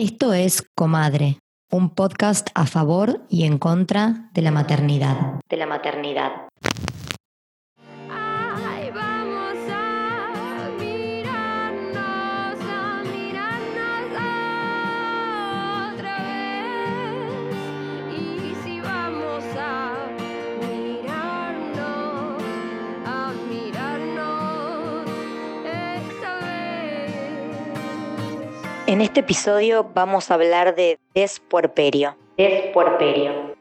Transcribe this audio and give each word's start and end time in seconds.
Esto 0.00 0.32
es 0.32 0.62
Comadre, 0.76 1.40
un 1.72 1.92
podcast 1.92 2.50
a 2.54 2.66
favor 2.66 3.26
y 3.28 3.42
en 3.46 3.58
contra 3.58 4.30
de 4.32 4.42
la 4.42 4.52
maternidad. 4.52 5.40
En 28.88 29.02
este 29.02 29.20
episodio 29.20 29.90
vamos 29.94 30.30
a 30.30 30.34
hablar 30.34 30.74
de 30.74 30.98
despuerperio. 31.14 32.16
Despuerperio. 32.38 33.54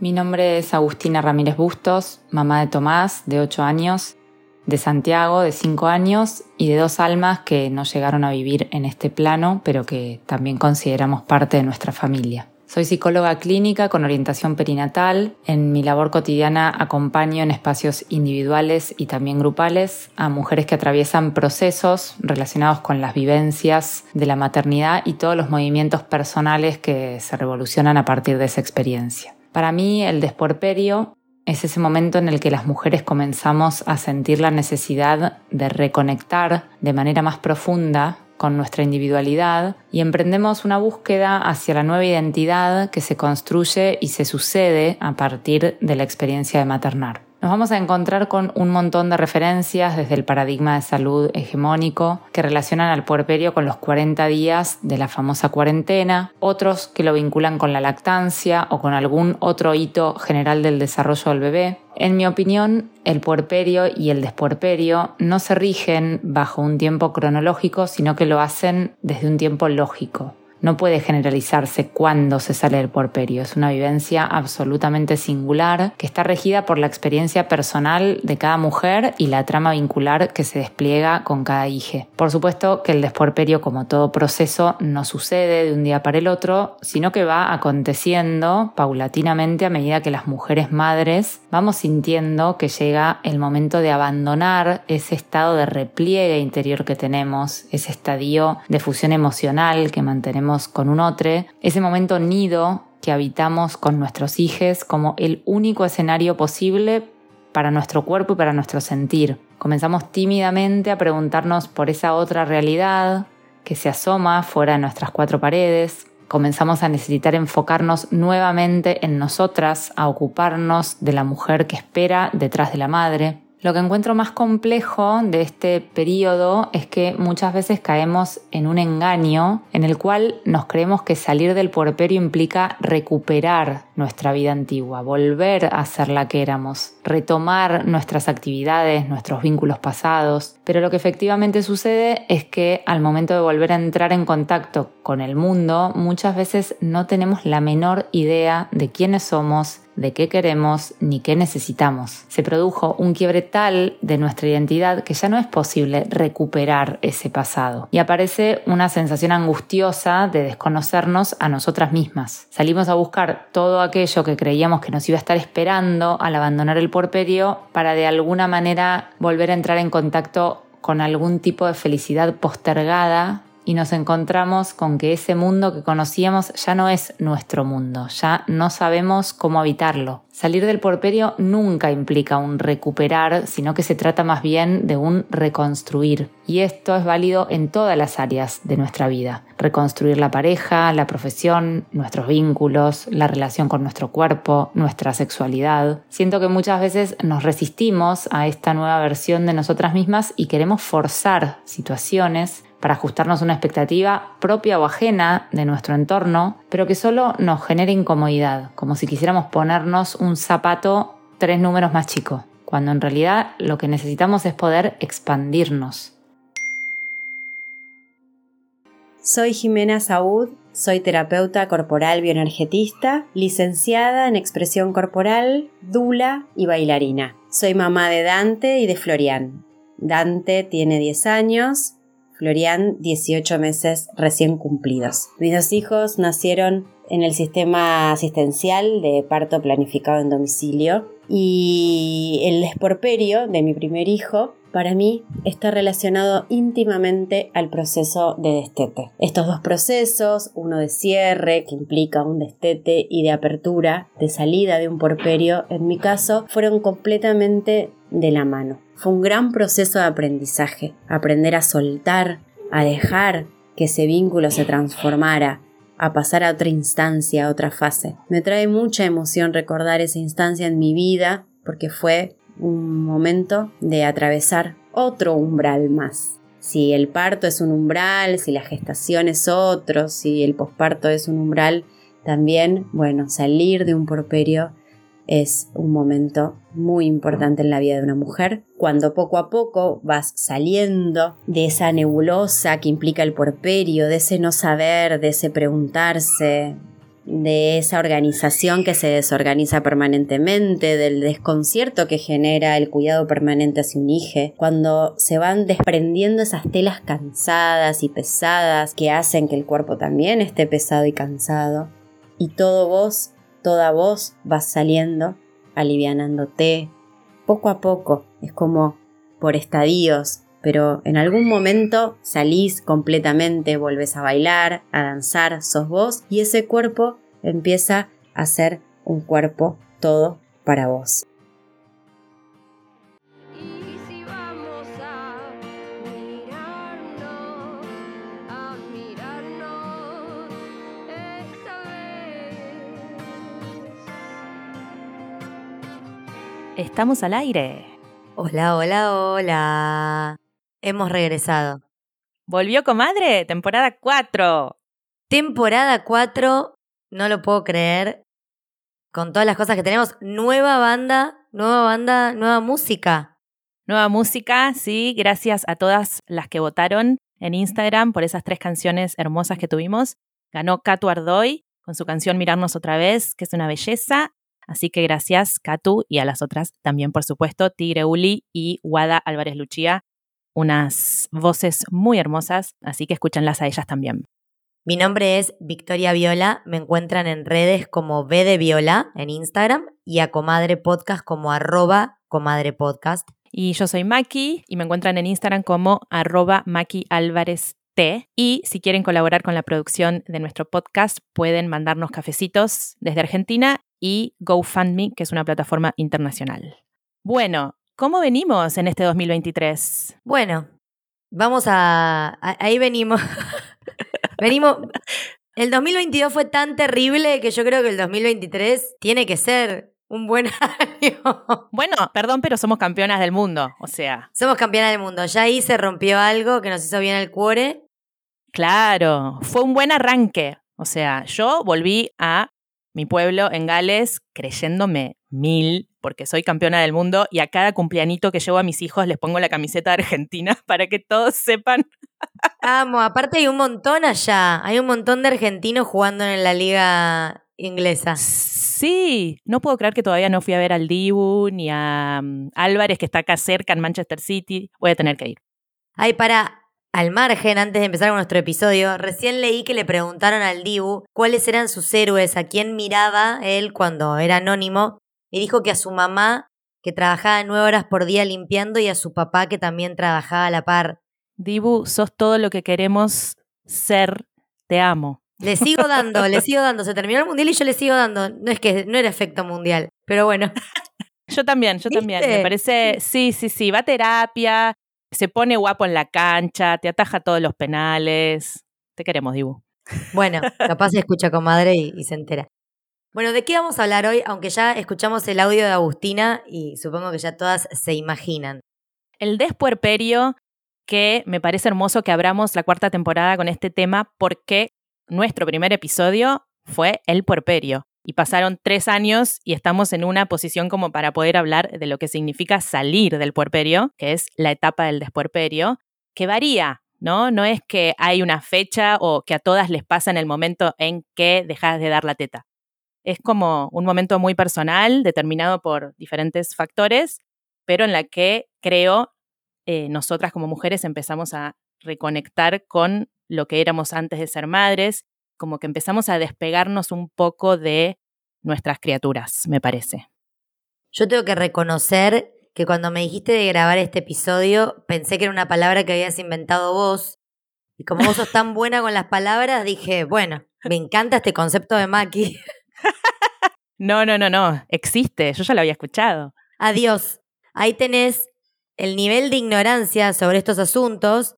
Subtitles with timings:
[0.00, 4.16] Mi nombre es Agustina Ramírez Bustos, mamá de Tomás, de 8 años,
[4.64, 8.86] de Santiago, de 5 años, y de dos almas que no llegaron a vivir en
[8.86, 12.48] este plano, pero que también consideramos parte de nuestra familia.
[12.74, 15.36] Soy psicóloga clínica con orientación perinatal.
[15.46, 21.34] En mi labor cotidiana acompaño en espacios individuales y también grupales a mujeres que atraviesan
[21.34, 27.36] procesos relacionados con las vivencias de la maternidad y todos los movimientos personales que se
[27.36, 29.36] revolucionan a partir de esa experiencia.
[29.52, 34.40] Para mí, el desporperio es ese momento en el que las mujeres comenzamos a sentir
[34.40, 41.38] la necesidad de reconectar de manera más profunda con nuestra individualidad y emprendemos una búsqueda
[41.38, 46.60] hacia la nueva identidad que se construye y se sucede a partir de la experiencia
[46.60, 47.22] de maternar.
[47.44, 52.20] Nos vamos a encontrar con un montón de referencias desde el paradigma de salud hegemónico
[52.32, 57.12] que relacionan al puerperio con los 40 días de la famosa cuarentena, otros que lo
[57.12, 61.78] vinculan con la lactancia o con algún otro hito general del desarrollo del bebé.
[61.96, 67.88] En mi opinión, el puerperio y el despuerperio no se rigen bajo un tiempo cronológico,
[67.88, 70.32] sino que lo hacen desde un tiempo lógico
[70.64, 73.42] no puede generalizarse cuando se sale del puerperio.
[73.42, 79.14] Es una vivencia absolutamente singular que está regida por la experiencia personal de cada mujer
[79.18, 82.06] y la trama vincular que se despliega con cada hija.
[82.16, 86.28] Por supuesto que el desporperio, como todo proceso, no sucede de un día para el
[86.28, 92.68] otro, sino que va aconteciendo paulatinamente a medida que las mujeres madres vamos sintiendo que
[92.68, 98.80] llega el momento de abandonar ese estado de repliegue interior que tenemos, ese estadio de
[98.80, 104.84] fusión emocional que mantenemos con un otro, ese momento nido que habitamos con nuestros hijos
[104.84, 107.06] como el único escenario posible
[107.52, 109.38] para nuestro cuerpo y para nuestro sentir.
[109.58, 113.26] Comenzamos tímidamente a preguntarnos por esa otra realidad
[113.62, 116.06] que se asoma fuera de nuestras cuatro paredes.
[116.28, 122.72] Comenzamos a necesitar enfocarnos nuevamente en nosotras, a ocuparnos de la mujer que espera detrás
[122.72, 123.43] de la madre.
[123.64, 128.76] Lo que encuentro más complejo de este periodo es que muchas veces caemos en un
[128.76, 135.00] engaño en el cual nos creemos que salir del puerperio implica recuperar nuestra vida antigua,
[135.00, 140.56] volver a ser la que éramos, retomar nuestras actividades, nuestros vínculos pasados.
[140.64, 144.90] Pero lo que efectivamente sucede es que al momento de volver a entrar en contacto
[145.02, 150.28] con el mundo, muchas veces no tenemos la menor idea de quiénes somos, de qué
[150.28, 152.24] queremos ni qué necesitamos.
[152.28, 157.30] Se produjo un quiebre tal de nuestra identidad que ya no es posible recuperar ese
[157.30, 162.46] pasado y aparece una sensación angustiosa de desconocernos a nosotras mismas.
[162.50, 166.78] Salimos a buscar todo aquello que creíamos que nos iba a estar esperando al abandonar
[166.78, 171.74] el porperio para de alguna manera volver a entrar en contacto con algún tipo de
[171.74, 177.64] felicidad postergada y nos encontramos con que ese mundo que conocíamos ya no es nuestro
[177.64, 180.24] mundo, ya no sabemos cómo habitarlo.
[180.34, 185.26] Salir del porperio nunca implica un recuperar, sino que se trata más bien de un
[185.30, 186.28] reconstruir.
[186.44, 189.44] Y esto es válido en todas las áreas de nuestra vida.
[189.58, 196.00] Reconstruir la pareja, la profesión, nuestros vínculos, la relación con nuestro cuerpo, nuestra sexualidad.
[196.08, 200.82] Siento que muchas veces nos resistimos a esta nueva versión de nosotras mismas y queremos
[200.82, 206.94] forzar situaciones para ajustarnos a una expectativa propia o ajena de nuestro entorno, pero que
[206.94, 212.92] solo nos genera incomodidad, como si quisiéramos ponernos un zapato tres números más chico, cuando
[212.92, 216.12] en realidad lo que necesitamos es poder expandirnos.
[219.22, 227.34] Soy Jimena Saúd, soy terapeuta corporal bioenergetista, licenciada en expresión corporal, dula y bailarina.
[227.48, 229.64] Soy mamá de Dante y de Florian.
[229.96, 231.94] Dante tiene 10 años,
[232.36, 235.28] Florian 18 meses recién cumplidos.
[235.38, 242.62] Mis dos hijos nacieron en el sistema asistencial de parto planificado en domicilio y el
[242.64, 249.12] esporperio de mi primer hijo para mí está relacionado íntimamente al proceso de destete.
[249.20, 254.80] Estos dos procesos, uno de cierre que implica un destete y de apertura, de salida
[254.80, 258.80] de un porperio, en mi caso, fueron completamente de la mano.
[258.96, 263.46] Fue un gran proceso de aprendizaje, aprender a soltar, a dejar,
[263.76, 265.60] que ese vínculo se transformara,
[265.98, 268.16] a pasar a otra instancia, a otra fase.
[268.28, 274.04] Me trae mucha emoción recordar esa instancia en mi vida porque fue un momento de
[274.04, 276.40] atravesar otro umbral más.
[276.60, 281.28] Si el parto es un umbral, si la gestación es otro, si el posparto es
[281.28, 281.84] un umbral,
[282.24, 284.72] también, bueno, salir de un porperio
[285.26, 288.64] es un momento muy importante en la vida de una mujer.
[288.76, 294.38] Cuando poco a poco vas saliendo de esa nebulosa que implica el porperio, de ese
[294.38, 296.76] no saber, de ese preguntarse,
[297.24, 304.00] de esa organización que se desorganiza permanentemente, del desconcierto que genera el cuidado permanente hacia
[304.00, 309.64] un hijo, cuando se van desprendiendo esas telas cansadas y pesadas que hacen que el
[309.64, 311.88] cuerpo también esté pesado y cansado,
[312.36, 313.30] y todo vos
[313.64, 315.34] toda voz va saliendo,
[315.74, 316.90] alivianándote,
[317.46, 318.96] poco a poco, es como
[319.40, 326.24] por estadios, pero en algún momento salís completamente, vuelves a bailar, a danzar, sos vos
[326.28, 331.26] y ese cuerpo empieza a ser un cuerpo todo para vos.
[346.76, 347.86] Estamos al aire.
[348.34, 350.36] Hola, hola, hola.
[350.82, 351.82] Hemos regresado.
[352.48, 354.76] Volvió comadre, temporada 4.
[355.28, 356.74] Temporada 4,
[357.12, 358.24] no lo puedo creer.
[359.12, 363.38] Con todas las cosas que tenemos, nueva banda, nueva banda, nueva música.
[363.86, 369.14] Nueva música, sí, gracias a todas las que votaron en Instagram por esas tres canciones
[369.16, 370.16] hermosas que tuvimos.
[370.52, 374.32] Ganó Catu Ardoy con su canción Mirarnos otra vez, que es una belleza.
[374.66, 379.18] Así que gracias, Katu, y a las otras también, por supuesto, Tigre Uli y Wada
[379.18, 380.04] Álvarez Luchía,
[380.54, 384.24] unas voces muy hermosas, así que escúchanlas a ellas también.
[384.86, 389.86] Mi nombre es Victoria Viola, me encuentran en redes como B de Viola en Instagram
[390.04, 393.26] y a Comadre Podcast como arroba Comadre Podcast.
[393.50, 398.28] Y yo soy Maki y me encuentran en Instagram como arroba Maki Álvarez T.
[398.36, 403.80] Y si quieren colaborar con la producción de nuestro podcast, pueden mandarnos cafecitos desde Argentina
[404.06, 406.76] y GoFundMe, que es una plataforma internacional.
[407.24, 410.18] Bueno, ¿cómo venimos en este 2023?
[410.24, 410.68] Bueno,
[411.30, 412.36] vamos a...
[412.42, 413.22] ahí venimos.
[414.38, 414.76] venimos...
[415.56, 420.26] El 2022 fue tan terrible que yo creo que el 2023 tiene que ser un
[420.26, 420.48] buen
[421.00, 421.46] año.
[421.72, 424.30] Bueno, perdón, pero somos campeonas del mundo, o sea.
[424.34, 425.24] Somos campeonas del mundo.
[425.24, 427.86] Ya ahí se rompió algo que nos hizo bien el cuore.
[428.52, 430.58] Claro, fue un buen arranque.
[430.76, 432.50] O sea, yo volví a
[432.94, 438.30] mi pueblo en Gales creyéndome mil porque soy campeona del mundo y a cada cumpleañito
[438.30, 441.86] que llevo a mis hijos les pongo la camiseta de Argentina para que todos sepan.
[442.62, 447.44] Amo, aparte hay un montón allá, hay un montón de argentinos jugando en la liga
[447.56, 448.16] inglesa.
[448.16, 452.50] Sí, no puedo creer que todavía no fui a ver al Dibu ni a mm,
[452.54, 454.70] Álvarez que está acá cerca en Manchester City.
[454.78, 455.38] Voy a tener que ir.
[455.94, 456.63] Ay, para,
[456.94, 461.02] al margen, antes de empezar con nuestro episodio, recién leí que le preguntaron al Dibu
[461.12, 464.98] cuáles eran sus héroes, a quién miraba él cuando era anónimo,
[465.28, 466.52] y dijo que a su mamá,
[466.84, 470.50] que trabajaba nueve horas por día limpiando, y a su papá, que también trabajaba a
[470.52, 471.00] la par.
[471.36, 474.26] Dibu, sos todo lo que queremos ser,
[474.68, 475.20] te amo.
[475.40, 476.84] Le sigo dando, le sigo dando.
[476.84, 478.28] Se terminó el mundial y yo le sigo dando.
[478.28, 480.52] No es que no era efecto mundial, pero bueno.
[481.26, 482.20] Yo también, yo también.
[482.20, 484.74] Me parece, sí, sí, sí, va a terapia,
[485.14, 488.64] se pone guapo en la cancha, te ataja todos los penales.
[488.96, 489.62] Te queremos, Dibu.
[490.12, 492.48] Bueno, capaz se escucha comadre y, y se entera.
[493.12, 494.22] Bueno, ¿de qué vamos a hablar hoy?
[494.26, 498.60] Aunque ya escuchamos el audio de Agustina y supongo que ya todas se imaginan.
[499.18, 500.34] El despuerperio,
[500.86, 504.74] que me parece hermoso que abramos la cuarta temporada con este tema porque
[505.08, 510.68] nuestro primer episodio fue el puerperio y pasaron tres años y estamos en una posición
[510.68, 514.84] como para poder hablar de lo que significa salir del puerperio, que es la etapa
[514.84, 515.78] del despuerperio,
[516.14, 517.30] que varía, ¿no?
[517.30, 520.74] No es que hay una fecha o que a todas les pasa en el momento
[520.78, 522.46] en que dejas de dar la teta.
[523.04, 527.20] Es como un momento muy personal, determinado por diferentes factores,
[527.64, 529.12] pero en la que creo
[529.66, 535.04] eh, nosotras como mujeres empezamos a reconectar con lo que éramos antes de ser madres
[535.44, 537.98] como que empezamos a despegarnos un poco de
[538.42, 540.08] nuestras criaturas, me parece.
[540.90, 545.32] Yo tengo que reconocer que cuando me dijiste de grabar este episodio, pensé que era
[545.32, 547.18] una palabra que habías inventado vos.
[547.76, 551.76] Y como vos sos tan buena con las palabras, dije, bueno, me encanta este concepto
[551.76, 552.38] de Maki.
[553.76, 556.32] No, no, no, no, existe, yo ya lo había escuchado.
[556.60, 557.20] Adiós.
[557.54, 558.28] Ahí tenés
[558.76, 561.34] el nivel de ignorancia sobre estos asuntos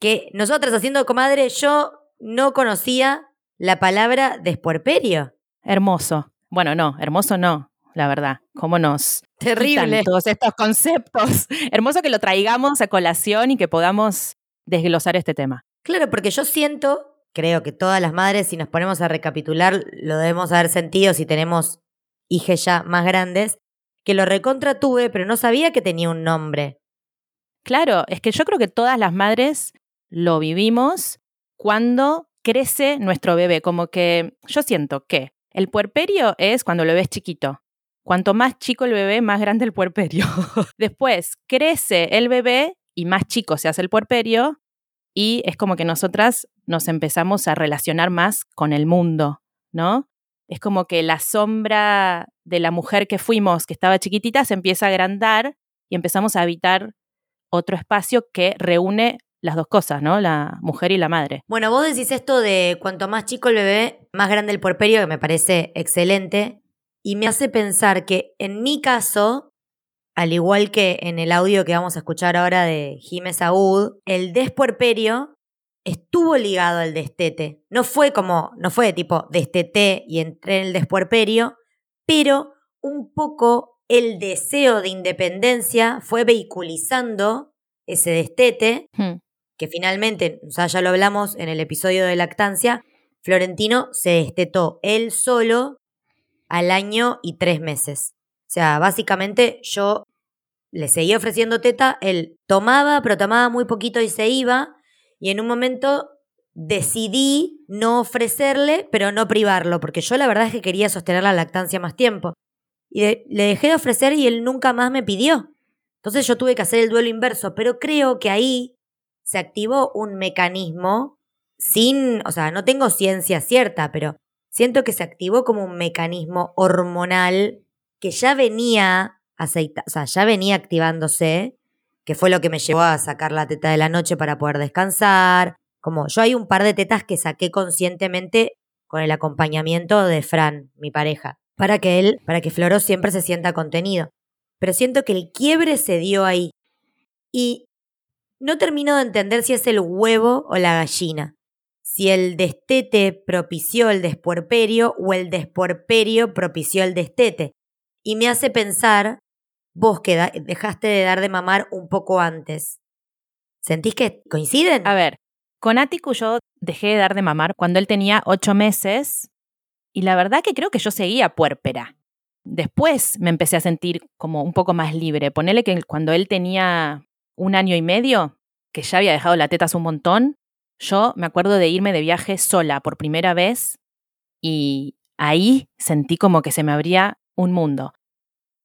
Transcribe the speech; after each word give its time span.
que 0.00 0.30
nosotras 0.32 0.72
haciendo 0.72 1.04
comadre, 1.04 1.50
yo 1.50 1.92
no 2.18 2.54
conocía 2.54 3.28
la 3.58 3.78
palabra 3.78 4.38
despuerperio. 4.42 5.34
Hermoso. 5.62 6.32
Bueno, 6.50 6.74
no, 6.74 6.96
hermoso 7.00 7.38
no, 7.38 7.70
la 7.94 8.08
verdad. 8.08 8.38
¿Cómo 8.54 8.78
nos 8.78 9.22
Terrible. 9.38 10.02
todos 10.04 10.26
estos 10.26 10.52
conceptos? 10.54 11.46
Hermoso 11.72 12.02
que 12.02 12.10
lo 12.10 12.18
traigamos 12.18 12.80
a 12.80 12.88
colación 12.88 13.50
y 13.50 13.56
que 13.56 13.68
podamos 13.68 14.36
desglosar 14.66 15.16
este 15.16 15.34
tema. 15.34 15.64
Claro, 15.82 16.08
porque 16.10 16.30
yo 16.30 16.44
siento, 16.44 17.16
creo 17.32 17.62
que 17.62 17.72
todas 17.72 18.00
las 18.00 18.12
madres, 18.12 18.48
si 18.48 18.56
nos 18.56 18.68
ponemos 18.68 19.00
a 19.00 19.08
recapitular, 19.08 19.84
lo 19.92 20.16
debemos 20.18 20.52
haber 20.52 20.68
sentido 20.68 21.14
si 21.14 21.26
tenemos 21.26 21.80
hijas 22.28 22.64
ya 22.64 22.82
más 22.84 23.04
grandes, 23.04 23.58
que 24.04 24.14
lo 24.14 24.24
recontra 24.24 24.80
tuve, 24.80 25.10
pero 25.10 25.24
no 25.24 25.36
sabía 25.36 25.72
que 25.72 25.82
tenía 25.82 26.10
un 26.10 26.24
nombre. 26.24 26.78
Claro, 27.64 28.04
es 28.08 28.20
que 28.20 28.30
yo 28.32 28.44
creo 28.44 28.58
que 28.58 28.68
todas 28.68 28.98
las 28.98 29.12
madres 29.12 29.72
lo 30.10 30.38
vivimos 30.38 31.20
cuando 31.56 32.28
crece 32.44 32.98
nuestro 33.00 33.34
bebé. 33.34 33.60
Como 33.60 33.88
que 33.88 34.36
yo 34.46 34.62
siento 34.62 35.04
que 35.06 35.32
el 35.50 35.68
puerperio 35.68 36.36
es 36.38 36.62
cuando 36.62 36.84
el 36.84 36.90
bebé 36.90 37.00
es 37.00 37.08
chiquito. 37.08 37.60
Cuanto 38.04 38.34
más 38.34 38.58
chico 38.58 38.84
el 38.84 38.92
bebé, 38.92 39.22
más 39.22 39.40
grande 39.40 39.64
el 39.64 39.72
puerperio. 39.72 40.26
Después 40.78 41.38
crece 41.48 42.16
el 42.16 42.28
bebé 42.28 42.76
y 42.94 43.06
más 43.06 43.24
chico 43.26 43.56
se 43.56 43.68
hace 43.68 43.82
el 43.82 43.88
puerperio 43.88 44.60
y 45.14 45.42
es 45.46 45.56
como 45.56 45.76
que 45.76 45.84
nosotras 45.84 46.48
nos 46.66 46.86
empezamos 46.88 47.48
a 47.48 47.54
relacionar 47.54 48.10
más 48.10 48.44
con 48.44 48.72
el 48.72 48.84
mundo, 48.86 49.40
¿no? 49.72 50.08
Es 50.48 50.60
como 50.60 50.86
que 50.86 51.02
la 51.02 51.20
sombra 51.20 52.28
de 52.44 52.60
la 52.60 52.70
mujer 52.70 53.06
que 53.06 53.18
fuimos, 53.18 53.64
que 53.64 53.72
estaba 53.72 53.98
chiquitita, 53.98 54.44
se 54.44 54.54
empieza 54.54 54.86
a 54.86 54.88
agrandar 54.90 55.56
y 55.88 55.94
empezamos 55.94 56.36
a 56.36 56.42
habitar 56.42 56.94
otro 57.50 57.76
espacio 57.76 58.26
que 58.32 58.54
reúne 58.58 59.18
las 59.44 59.56
dos 59.56 59.66
cosas, 59.66 60.00
¿no? 60.00 60.22
La 60.22 60.58
mujer 60.62 60.90
y 60.90 60.96
la 60.96 61.10
madre. 61.10 61.42
Bueno, 61.46 61.70
vos 61.70 61.84
decís 61.84 62.10
esto 62.10 62.40
de 62.40 62.78
cuanto 62.80 63.08
más 63.08 63.26
chico 63.26 63.50
el 63.50 63.56
bebé, 63.56 64.08
más 64.14 64.30
grande 64.30 64.52
el 64.52 64.58
puerperio, 64.58 65.00
que 65.00 65.06
me 65.06 65.18
parece 65.18 65.70
excelente, 65.74 66.62
y 67.02 67.16
me 67.16 67.26
hace 67.26 67.50
pensar 67.50 68.06
que 68.06 68.32
en 68.38 68.62
mi 68.62 68.80
caso, 68.80 69.52
al 70.16 70.32
igual 70.32 70.70
que 70.70 70.98
en 71.02 71.18
el 71.18 71.30
audio 71.30 71.66
que 71.66 71.74
vamos 71.74 71.94
a 71.96 71.98
escuchar 71.98 72.38
ahora 72.38 72.64
de 72.64 72.96
Jiménez 73.00 73.36
Saúd, 73.36 73.98
el 74.06 74.32
despuerperio 74.32 75.34
estuvo 75.84 76.38
ligado 76.38 76.78
al 76.78 76.94
destete. 76.94 77.62
No 77.68 77.84
fue 77.84 78.14
como, 78.14 78.52
no 78.56 78.70
fue 78.70 78.86
de 78.86 78.92
tipo 78.94 79.26
desteté 79.30 80.06
y 80.08 80.20
entré 80.20 80.60
en 80.60 80.68
el 80.68 80.72
despuerperio, 80.72 81.58
pero 82.06 82.54
un 82.80 83.12
poco 83.12 83.78
el 83.90 84.18
deseo 84.18 84.80
de 84.80 84.88
independencia 84.88 86.00
fue 86.00 86.24
vehiculizando 86.24 87.52
ese 87.86 88.10
destete, 88.10 88.88
Hmm. 88.96 89.18
Que 89.56 89.68
finalmente, 89.68 90.40
o 90.46 90.50
sea, 90.50 90.66
ya 90.66 90.80
lo 90.80 90.90
hablamos 90.90 91.36
en 91.36 91.48
el 91.48 91.60
episodio 91.60 92.06
de 92.06 92.16
lactancia, 92.16 92.84
Florentino 93.22 93.88
se 93.92 94.10
destetó 94.10 94.80
él 94.82 95.10
solo 95.10 95.78
al 96.48 96.70
año 96.70 97.20
y 97.22 97.38
tres 97.38 97.60
meses. 97.60 98.12
O 98.42 98.50
sea, 98.54 98.78
básicamente 98.78 99.60
yo 99.62 100.04
le 100.70 100.88
seguía 100.88 101.16
ofreciendo 101.16 101.60
teta, 101.60 101.98
él 102.00 102.36
tomaba, 102.46 103.00
pero 103.02 103.16
tomaba 103.16 103.48
muy 103.48 103.64
poquito 103.64 104.00
y 104.00 104.08
se 104.08 104.28
iba, 104.28 104.76
y 105.20 105.30
en 105.30 105.40
un 105.40 105.46
momento 105.46 106.10
decidí 106.52 107.64
no 107.68 108.00
ofrecerle, 108.00 108.88
pero 108.90 109.12
no 109.12 109.26
privarlo, 109.28 109.80
porque 109.80 110.00
yo 110.00 110.16
la 110.16 110.26
verdad 110.26 110.46
es 110.46 110.52
que 110.52 110.60
quería 110.60 110.88
sostener 110.88 111.22
la 111.22 111.32
lactancia 111.32 111.80
más 111.80 111.96
tiempo. 111.96 112.34
Y 112.90 113.02
le 113.28 113.44
dejé 113.44 113.68
de 113.68 113.74
ofrecer 113.74 114.12
y 114.12 114.26
él 114.26 114.44
nunca 114.44 114.72
más 114.72 114.90
me 114.90 115.02
pidió. 115.02 115.50
Entonces 115.96 116.26
yo 116.26 116.36
tuve 116.36 116.54
que 116.54 116.62
hacer 116.62 116.80
el 116.80 116.90
duelo 116.90 117.08
inverso, 117.08 117.54
pero 117.54 117.78
creo 117.78 118.18
que 118.18 118.30
ahí 118.30 118.76
se 119.24 119.38
activó 119.38 119.90
un 119.94 120.14
mecanismo 120.14 121.18
sin, 121.58 122.22
o 122.26 122.30
sea, 122.30 122.50
no 122.50 122.64
tengo 122.64 122.90
ciencia 122.90 123.40
cierta, 123.40 123.90
pero 123.90 124.16
siento 124.50 124.84
que 124.84 124.92
se 124.92 125.02
activó 125.02 125.44
como 125.44 125.64
un 125.64 125.76
mecanismo 125.76 126.52
hormonal 126.56 127.64
que 128.00 128.10
ya 128.10 128.34
venía 128.34 129.20
aceita, 129.36 129.82
o 129.86 129.90
sea, 129.90 130.04
ya 130.04 130.24
venía 130.24 130.54
activándose, 130.54 131.56
que 132.04 132.14
fue 132.14 132.30
lo 132.30 132.40
que 132.40 132.50
me 132.50 132.58
llevó 132.58 132.82
a 132.82 132.98
sacar 132.98 133.32
la 133.32 133.46
teta 133.46 133.70
de 133.70 133.78
la 133.78 133.88
noche 133.88 134.16
para 134.16 134.38
poder 134.38 134.58
descansar. 134.58 135.56
Como 135.80 136.06
yo 136.08 136.20
hay 136.20 136.34
un 136.34 136.46
par 136.46 136.62
de 136.62 136.74
tetas 136.74 137.02
que 137.02 137.16
saqué 137.16 137.50
conscientemente 137.50 138.52
con 138.86 139.00
el 139.00 139.10
acompañamiento 139.10 140.04
de 140.04 140.22
Fran, 140.22 140.70
mi 140.76 140.90
pareja, 140.90 141.38
para 141.56 141.78
que 141.78 141.98
él, 141.98 142.20
para 142.26 142.40
que 142.40 142.50
Floro 142.50 142.78
siempre 142.78 143.10
se 143.10 143.22
sienta 143.22 143.54
contenido. 143.54 144.10
Pero 144.58 144.72
siento 144.72 145.02
que 145.04 145.12
el 145.12 145.30
quiebre 145.32 145.78
se 145.78 145.98
dio 145.98 146.24
ahí. 146.24 146.50
Y 147.32 147.64
no 148.44 148.58
termino 148.58 148.96
de 148.96 149.02
entender 149.02 149.42
si 149.42 149.54
es 149.54 149.66
el 149.66 149.80
huevo 149.80 150.44
o 150.50 150.56
la 150.58 150.74
gallina. 150.74 151.34
Si 151.82 152.10
el 152.10 152.36
destete 152.36 153.12
propició 153.26 153.88
el 153.88 154.02
despuerperio 154.02 154.94
o 154.98 155.14
el 155.14 155.30
despuerperio 155.30 156.34
propició 156.34 156.84
el 156.84 156.92
destete. 156.92 157.52
Y 158.02 158.16
me 158.16 158.28
hace 158.28 158.50
pensar, 158.50 159.18
vos 159.74 160.02
que 160.02 160.30
dejaste 160.42 160.88
de 160.88 161.04
dar 161.04 161.22
de 161.22 161.30
mamar 161.30 161.68
un 161.70 161.88
poco 161.88 162.20
antes. 162.20 162.80
¿Sentís 163.62 163.94
que 163.94 164.20
coinciden? 164.28 164.86
A 164.86 164.92
ver, 164.92 165.16
con 165.58 165.78
Atiku 165.78 166.12
yo 166.12 166.38
dejé 166.60 166.88
de 166.88 166.96
dar 166.96 167.14
de 167.14 167.22
mamar 167.22 167.54
cuando 167.56 167.78
él 167.78 167.86
tenía 167.86 168.22
ocho 168.26 168.52
meses 168.52 169.30
y 169.94 170.02
la 170.02 170.16
verdad 170.16 170.42
que 170.42 170.52
creo 170.52 170.70
que 170.70 170.78
yo 170.78 170.90
seguía 170.90 171.30
puérpera. 171.30 171.96
Después 172.44 173.18
me 173.20 173.30
empecé 173.30 173.56
a 173.56 173.60
sentir 173.60 174.02
como 174.18 174.42
un 174.42 174.52
poco 174.52 174.74
más 174.74 174.94
libre. 174.94 175.30
Ponele 175.30 175.64
que 175.64 175.82
cuando 175.84 176.12
él 176.12 176.28
tenía 176.28 177.06
un 177.36 177.54
año 177.54 177.76
y 177.76 177.82
medio, 177.82 178.38
que 178.72 178.82
ya 178.82 178.98
había 178.98 179.12
dejado 179.12 179.36
la 179.36 179.48
teta 179.48 179.66
hace 179.66 179.76
un 179.76 179.82
montón, 179.84 180.36
yo 180.78 181.12
me 181.16 181.26
acuerdo 181.26 181.56
de 181.56 181.68
irme 181.68 181.92
de 181.92 182.00
viaje 182.00 182.38
sola 182.38 182.80
por 182.80 182.96
primera 182.96 183.34
vez 183.34 183.78
y 184.42 184.96
ahí 185.16 185.68
sentí 185.78 186.16
como 186.16 186.42
que 186.42 186.52
se 186.52 186.62
me 186.62 186.72
abría 186.72 187.18
un 187.36 187.52
mundo. 187.52 187.92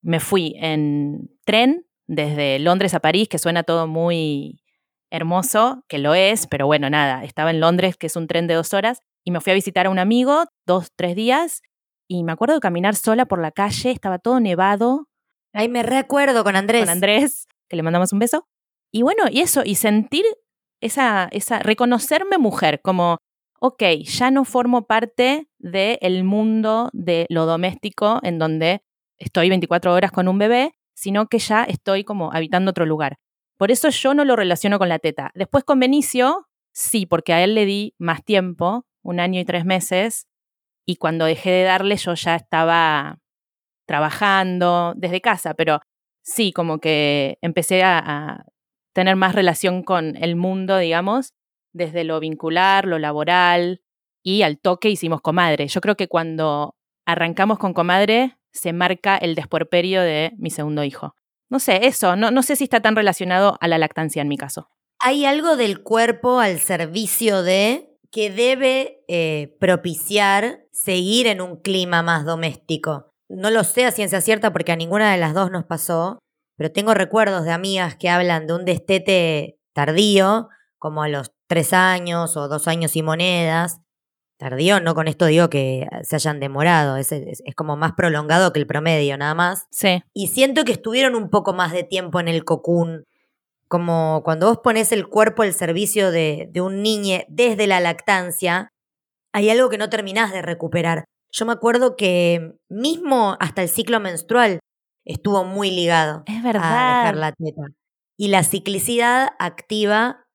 Me 0.02 0.20
fui 0.20 0.56
en 0.58 1.30
tren 1.46 1.86
desde 2.08 2.60
Londres 2.60 2.94
a 2.94 3.00
París, 3.00 3.30
que 3.30 3.38
suena 3.38 3.64
todo 3.64 3.88
muy 3.88 4.64
hermoso, 5.12 5.84
que 5.88 6.00
lo 6.00 6.14
es, 6.14 6.48
pero 6.48 6.66
bueno, 6.66 6.90
nada, 6.90 7.24
estaba 7.24 7.52
en 7.52 7.60
Londres, 7.60 7.98
que 7.98 8.08
es 8.08 8.16
un 8.16 8.28
tren 8.28 8.48
de 8.48 8.56
dos 8.56 8.74
horas, 8.74 9.02
y 9.24 9.32
me 9.32 9.42
fui 9.42 9.52
a 9.52 9.56
visitar 9.56 9.86
a 9.86 9.90
un 9.90 10.00
amigo 10.00 10.46
dos, 10.66 10.92
tres 10.96 11.16
días, 11.16 11.62
y 12.08 12.24
me 12.24 12.32
acuerdo 12.32 12.56
de 12.56 12.62
caminar 12.62 12.96
sola 12.96 13.26
por 13.26 13.40
la 13.40 13.52
calle, 13.52 13.92
estaba 13.92 14.20
todo 14.20 14.40
nevado, 14.40 15.08
Ay, 15.54 15.68
me 15.68 15.84
recuerdo 15.84 16.44
con 16.44 16.56
Andrés. 16.56 16.82
con 16.82 16.90
Andrés, 16.90 17.48
que 17.68 17.76
le 17.76 17.84
mandamos 17.84 18.14
un 18.14 18.20
beso. 18.20 18.48
Y 18.92 19.04
bueno, 19.04 19.24
y 19.30 19.42
eso, 19.42 19.62
y 19.66 19.76
sentir 19.76 20.26
esa, 20.82 21.28
esa, 21.32 21.60
reconocerme 21.60 22.38
mujer, 22.38 22.82
como, 22.82 23.18
ok, 23.60 23.84
ya 24.04 24.32
no 24.32 24.46
formo 24.46 24.88
parte 24.88 25.48
del 25.60 26.24
mundo 26.24 26.90
de 26.94 27.26
lo 27.30 27.46
doméstico 27.46 28.20
en 28.24 28.40
donde 28.40 28.82
estoy 29.18 29.50
24 29.50 29.94
horas 29.94 30.12
con 30.12 30.28
un 30.28 30.40
bebé, 30.40 30.72
sino 30.96 31.28
que 31.28 31.40
ya 31.40 31.64
estoy 31.64 32.04
como 32.04 32.34
habitando 32.34 32.72
otro 32.72 32.86
lugar. 32.86 33.18
Por 33.58 33.72
eso 33.72 33.90
yo 33.90 34.14
no 34.14 34.26
lo 34.26 34.36
relaciono 34.36 34.80
con 34.80 34.90
la 34.90 35.00
teta. 35.00 35.32
Después 35.36 35.64
con 35.64 35.80
Benicio, 35.80 36.48
sí, 36.74 37.06
porque 37.06 37.34
a 37.34 37.44
él 37.44 37.56
le 37.56 37.66
di 37.66 37.94
más 38.00 38.24
tiempo, 38.24 38.86
un 39.04 39.20
año 39.20 39.40
y 39.40 39.46
tres 39.46 39.66
meses, 39.66 40.28
y 40.86 40.96
cuando 40.96 41.26
dejé 41.26 41.52
de 41.52 41.64
darle 41.64 41.98
yo 41.98 42.16
ya 42.16 42.36
estaba 42.36 43.20
trabajando 43.86 44.94
desde 44.96 45.22
casa, 45.22 45.54
pero 45.54 45.82
sí, 46.24 46.52
como 46.54 46.80
que 46.80 47.38
empecé 47.42 47.84
a 47.84 48.46
tener 48.94 49.16
más 49.16 49.36
relación 49.36 49.84
con 49.84 50.16
el 50.18 50.36
mundo, 50.36 50.78
digamos, 50.78 51.34
desde 51.74 52.04
lo 52.04 52.20
vincular, 52.20 52.86
lo 52.86 53.00
laboral, 53.00 53.82
y 54.24 54.42
al 54.42 54.60
toque 54.60 54.90
hicimos 54.90 55.22
comadre. 55.22 55.68
Yo 55.68 55.82
creo 55.82 55.96
que 55.96 56.08
cuando 56.08 56.76
arrancamos 57.06 57.58
con 57.58 57.74
comadre 57.74 58.38
se 58.52 58.74
marca 58.74 59.18
el 59.18 59.36
desporperio 59.36 60.02
de 60.02 60.34
mi 60.38 60.50
segundo 60.50 60.84
hijo. 60.84 61.16
No 61.50 61.60
sé, 61.60 61.88
eso, 61.88 62.16
no, 62.16 62.32
no 62.32 62.44
sé 62.44 62.56
si 62.56 62.66
está 62.66 62.82
tan 62.82 62.96
relacionado 62.96 63.58
a 63.60 63.68
la 63.68 63.78
lactancia 63.78 64.22
en 64.22 64.28
mi 64.28 64.38
caso. 64.38 64.70
Hay 65.00 65.26
algo 65.26 65.56
del 65.56 65.82
cuerpo 65.82 66.40
al 66.40 66.60
servicio 66.60 67.42
de 67.42 67.98
que 68.12 68.30
debe 68.30 69.04
eh, 69.08 69.56
propiciar 69.60 70.66
seguir 70.72 71.28
en 71.28 71.42
un 71.42 71.58
clima 71.58 72.04
más 72.04 72.26
doméstico. 72.26 73.12
No 73.30 73.52
lo 73.52 73.64
sé 73.64 73.86
a 73.86 73.92
ciencia 73.92 74.22
cierta 74.22 74.52
porque 74.52 74.72
a 74.72 74.76
ninguna 74.76 75.12
de 75.12 75.20
las 75.20 75.34
dos 75.34 75.52
nos 75.52 75.66
pasó, 75.66 76.20
pero 76.60 76.72
tengo 76.74 76.94
recuerdos 76.94 77.46
de 77.46 77.52
amigas 77.54 77.96
que 77.96 78.10
hablan 78.10 78.46
de 78.46 78.54
un 78.54 78.66
destete 78.66 79.58
tardío, 79.74 80.50
como 80.78 81.04
a 81.04 81.08
los 81.08 81.32
tres 81.48 81.72
años 81.74 82.36
o 82.36 82.50
dos 82.50 82.68
años 82.68 82.98
y 82.98 83.02
monedas. 83.02 83.80
Tardío, 84.38 84.82
no 84.82 84.94
con 84.94 85.08
esto 85.08 85.26
digo 85.26 85.50
que 85.50 85.88
se 86.04 86.18
hayan 86.18 86.42
demorado, 86.42 86.98
es, 86.98 87.14
es- 87.14 87.42
es 87.46 87.56
como 87.56 87.78
más 87.78 87.94
prolongado 87.94 88.52
que 88.54 88.60
el 88.60 88.68
promedio, 88.68 89.18
nada 89.18 89.34
más. 89.36 89.68
Sí, 89.72 90.04
Y 90.14 90.28
siento 90.28 90.66
que 90.66 90.74
estuvieron 90.74 91.16
un 91.16 91.30
poco 91.30 91.54
más 91.54 91.72
de 91.72 91.84
tiempo 91.84 92.20
en 92.20 92.28
el 92.28 92.44
cocún. 92.44 93.06
Como 93.70 94.22
cuando 94.26 94.48
vos 94.48 94.60
pones 94.64 94.92
el 94.92 95.08
cuerpo 95.08 95.44
al 95.44 95.54
servicio 95.54 96.12
de, 96.12 96.50
de 96.52 96.62
un 96.62 96.82
niño 96.82 97.20
desde 97.30 97.68
la 97.68 97.80
lactancia, 97.80 98.70
hay 99.34 99.50
algo 99.50 99.70
que 99.70 99.78
no 99.78 99.90
terminás 99.90 100.34
de 100.34 100.42
recuperar. 100.42 101.06
Yo 101.32 101.46
me 101.46 101.54
acuerdo 101.54 101.96
que 101.96 102.54
mismo 102.70 103.38
hasta 103.40 103.62
el 103.62 103.70
ciclo 103.70 104.00
menstrual 104.00 104.60
estuvo 105.06 105.44
muy 105.44 105.72
ligado 105.72 106.24
es 106.26 106.44
a 106.44 106.48
dejar 106.48 107.18
la 107.18 107.32
teta. 107.32 107.62
Y 108.18 108.28
la 108.28 108.44
ciclicidad 108.44 109.30
activa 109.40 110.28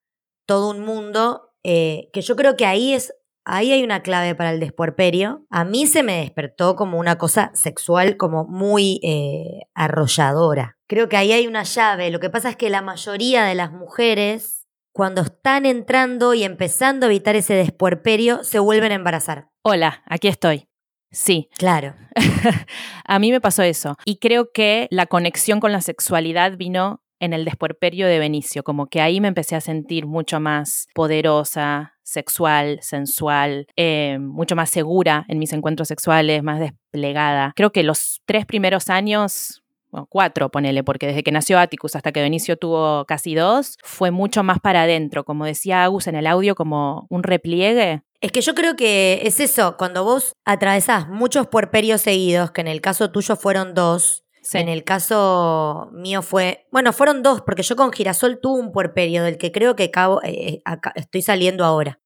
todo 0.47 0.71
un 0.71 0.81
mundo 0.81 1.53
eh, 1.63 2.09
que 2.13 2.21
yo 2.21 2.35
creo 2.35 2.55
que 2.55 2.65
ahí 2.65 2.93
es 2.93 3.13
Ahí 3.47 3.71
hay 3.71 3.83
una 3.83 4.01
clave 4.01 4.33
para 4.33 4.51
el 4.51 4.59
despuerperio. 4.59 5.45
A 5.51 5.63
mí 5.63 5.85
se 5.85 6.01
me 6.01 6.17
despertó 6.17 6.75
como 6.75 6.97
una 6.97 7.19
cosa 7.19 7.51
sexual 7.53 8.17
como 8.17 8.43
muy 8.45 8.99
eh, 9.03 9.67
arrolladora. 9.75 10.77
Creo 10.87 11.09
que 11.09 11.17
ahí 11.17 11.31
hay 11.31 11.45
una 11.45 11.61
llave. 11.61 12.09
Lo 12.09 12.19
que 12.19 12.31
pasa 12.31 12.49
es 12.49 12.55
que 12.55 12.71
la 12.71 12.81
mayoría 12.81 13.43
de 13.43 13.53
las 13.53 13.71
mujeres, 13.71 14.67
cuando 14.91 15.21
están 15.21 15.67
entrando 15.67 16.33
y 16.33 16.43
empezando 16.43 17.05
a 17.05 17.09
evitar 17.09 17.35
ese 17.35 17.53
despuerperio, 17.53 18.43
se 18.43 18.57
vuelven 18.57 18.91
a 18.91 18.95
embarazar. 18.95 19.49
Hola, 19.61 20.01
aquí 20.07 20.27
estoy. 20.27 20.67
Sí. 21.11 21.49
Claro. 21.57 21.93
a 23.05 23.19
mí 23.19 23.31
me 23.31 23.41
pasó 23.41 23.63
eso. 23.63 23.95
Y 24.05 24.17
creo 24.17 24.51
que 24.53 24.87
la 24.91 25.05
conexión 25.05 25.59
con 25.59 25.71
la 25.71 25.81
sexualidad 25.81 26.57
vino 26.57 27.01
en 27.19 27.33
el 27.33 27.45
despuerperio 27.45 28.07
de 28.07 28.19
Benicio, 28.19 28.63
como 28.63 28.87
que 28.87 29.01
ahí 29.01 29.21
me 29.21 29.29
empecé 29.29 29.55
a 29.55 29.61
sentir 29.61 30.05
mucho 30.05 30.39
más 30.39 30.87
poderosa, 30.93 31.93
sexual, 32.03 32.79
sensual, 32.81 33.67
eh, 33.77 34.17
mucho 34.19 34.55
más 34.55 34.69
segura 34.69 35.25
en 35.27 35.39
mis 35.39 35.53
encuentros 35.53 35.87
sexuales, 35.87 36.43
más 36.43 36.59
desplegada. 36.59 37.53
Creo 37.55 37.71
que 37.71 37.83
los 37.83 38.21
tres 38.25 38.45
primeros 38.45 38.89
años 38.89 39.63
bueno, 39.95 40.07
cuatro, 40.09 40.51
ponele, 40.51 40.83
porque 40.83 41.07
desde 41.07 41.23
que 41.23 41.31
nació 41.31 41.57
Atticus 41.57 41.95
hasta 41.95 42.11
que 42.11 42.21
Benicio 42.21 42.57
tuvo 42.57 43.05
casi 43.05 43.33
dos, 43.33 43.77
fue 43.81 44.11
mucho 44.11 44.43
más 44.43 44.59
para 44.59 44.81
adentro, 44.81 45.23
como 45.23 45.45
decía 45.45 45.85
Agus 45.85 46.07
en 46.07 46.15
el 46.15 46.27
audio, 46.27 46.53
como 46.53 47.07
un 47.09 47.23
repliegue. 47.23 48.01
Es 48.21 48.31
que 48.31 48.41
yo 48.41 48.55
creo 48.55 48.75
que 48.75 49.21
es 49.23 49.39
eso, 49.39 49.75
cuando 49.77 50.03
vos 50.03 50.33
atravesás 50.45 51.07
muchos 51.07 51.47
puerperios 51.47 52.01
seguidos, 52.01 52.51
que 52.51 52.61
en 52.61 52.67
el 52.67 52.81
caso 52.81 53.11
tuyo 53.11 53.35
fueron 53.35 53.73
dos, 53.73 54.25
en 54.53 54.69
el 54.69 54.83
caso 54.83 55.89
mío 55.91 56.21
fue, 56.21 56.67
bueno, 56.71 56.93
fueron 56.93 57.23
dos, 57.23 57.41
porque 57.41 57.63
yo 57.63 57.75
con 57.75 57.91
Girasol 57.91 58.39
tuve 58.39 58.59
un 58.59 58.71
puerperio 58.71 59.23
del 59.23 59.37
que 59.37 59.51
creo 59.51 59.75
que 59.75 59.91
cabo, 59.91 60.21
eh, 60.23 60.61
eh, 60.65 60.77
estoy 60.95 61.21
saliendo 61.21 61.65
ahora. 61.65 61.99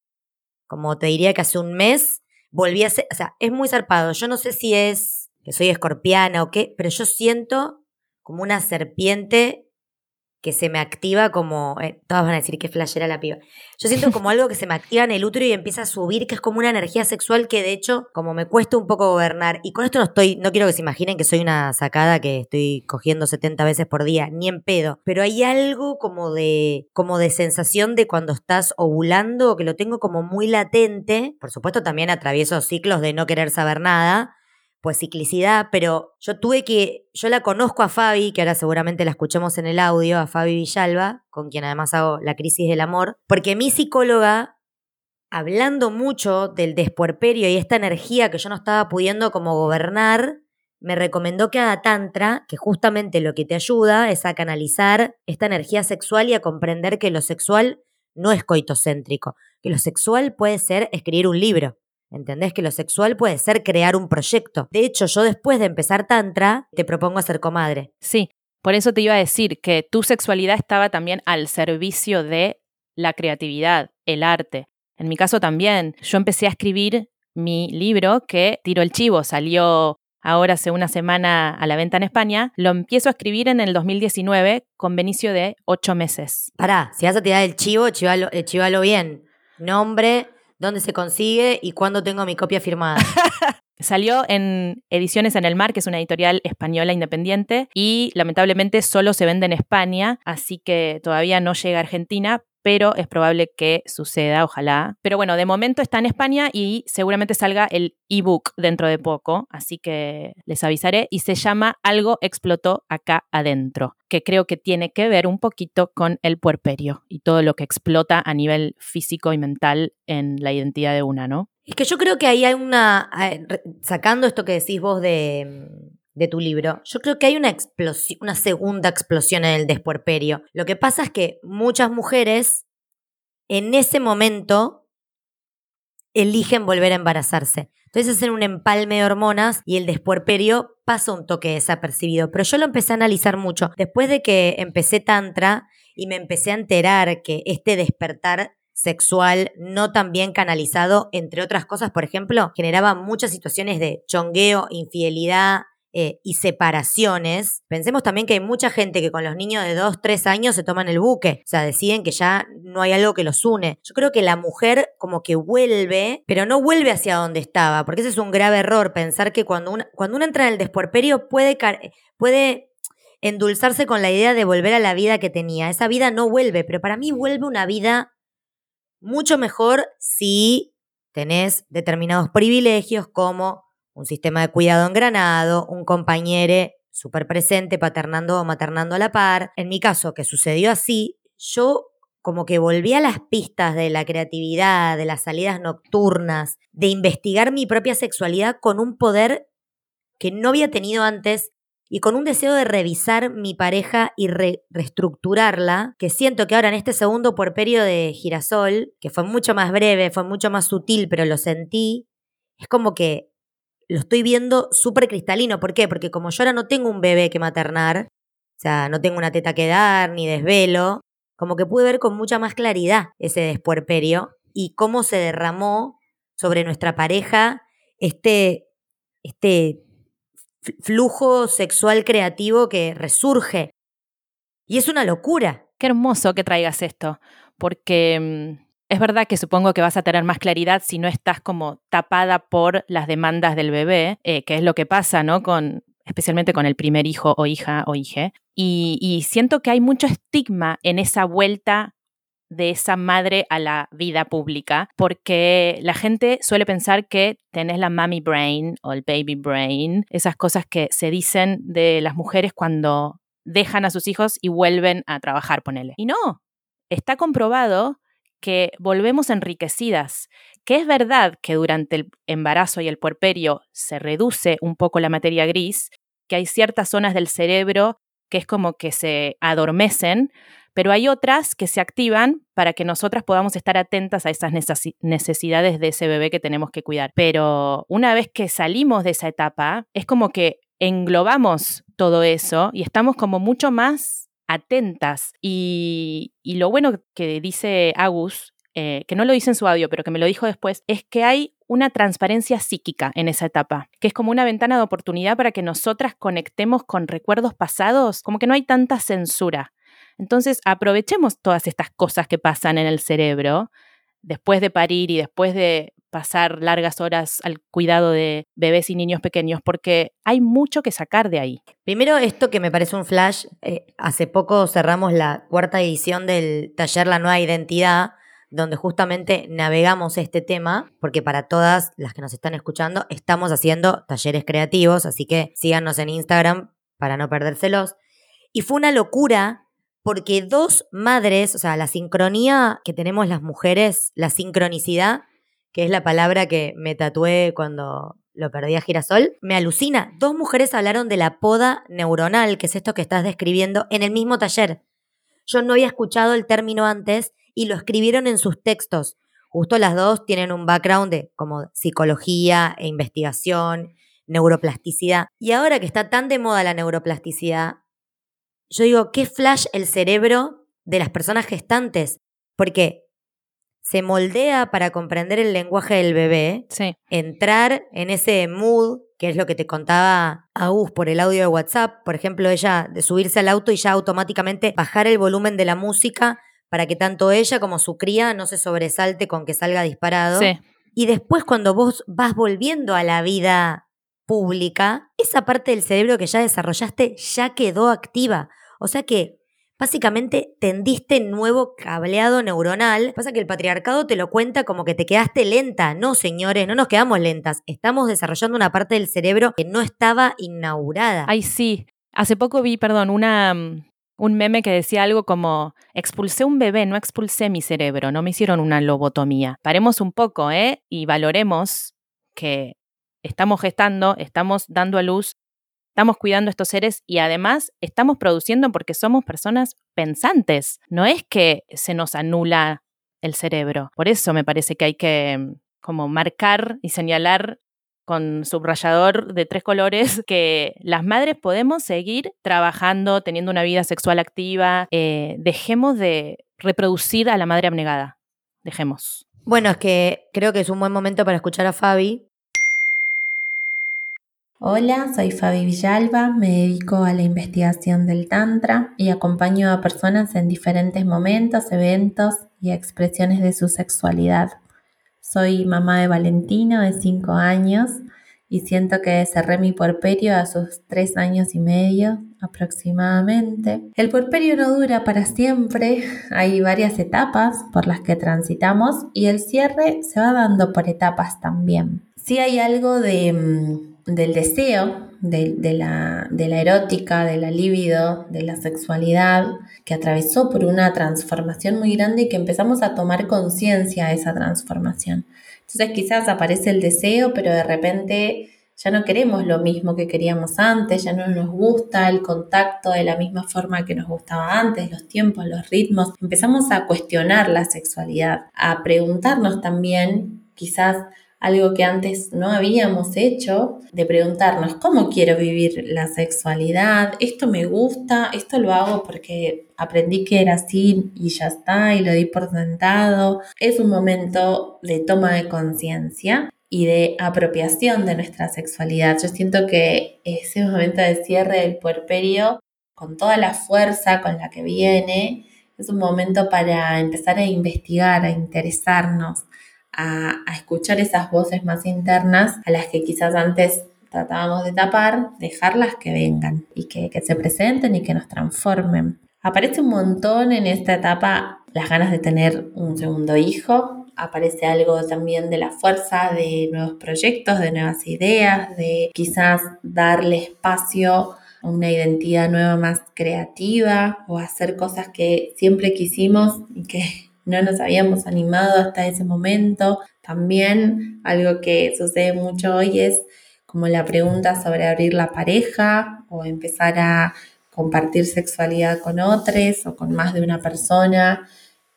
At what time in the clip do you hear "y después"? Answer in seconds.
315.10-315.54, 390.94-391.44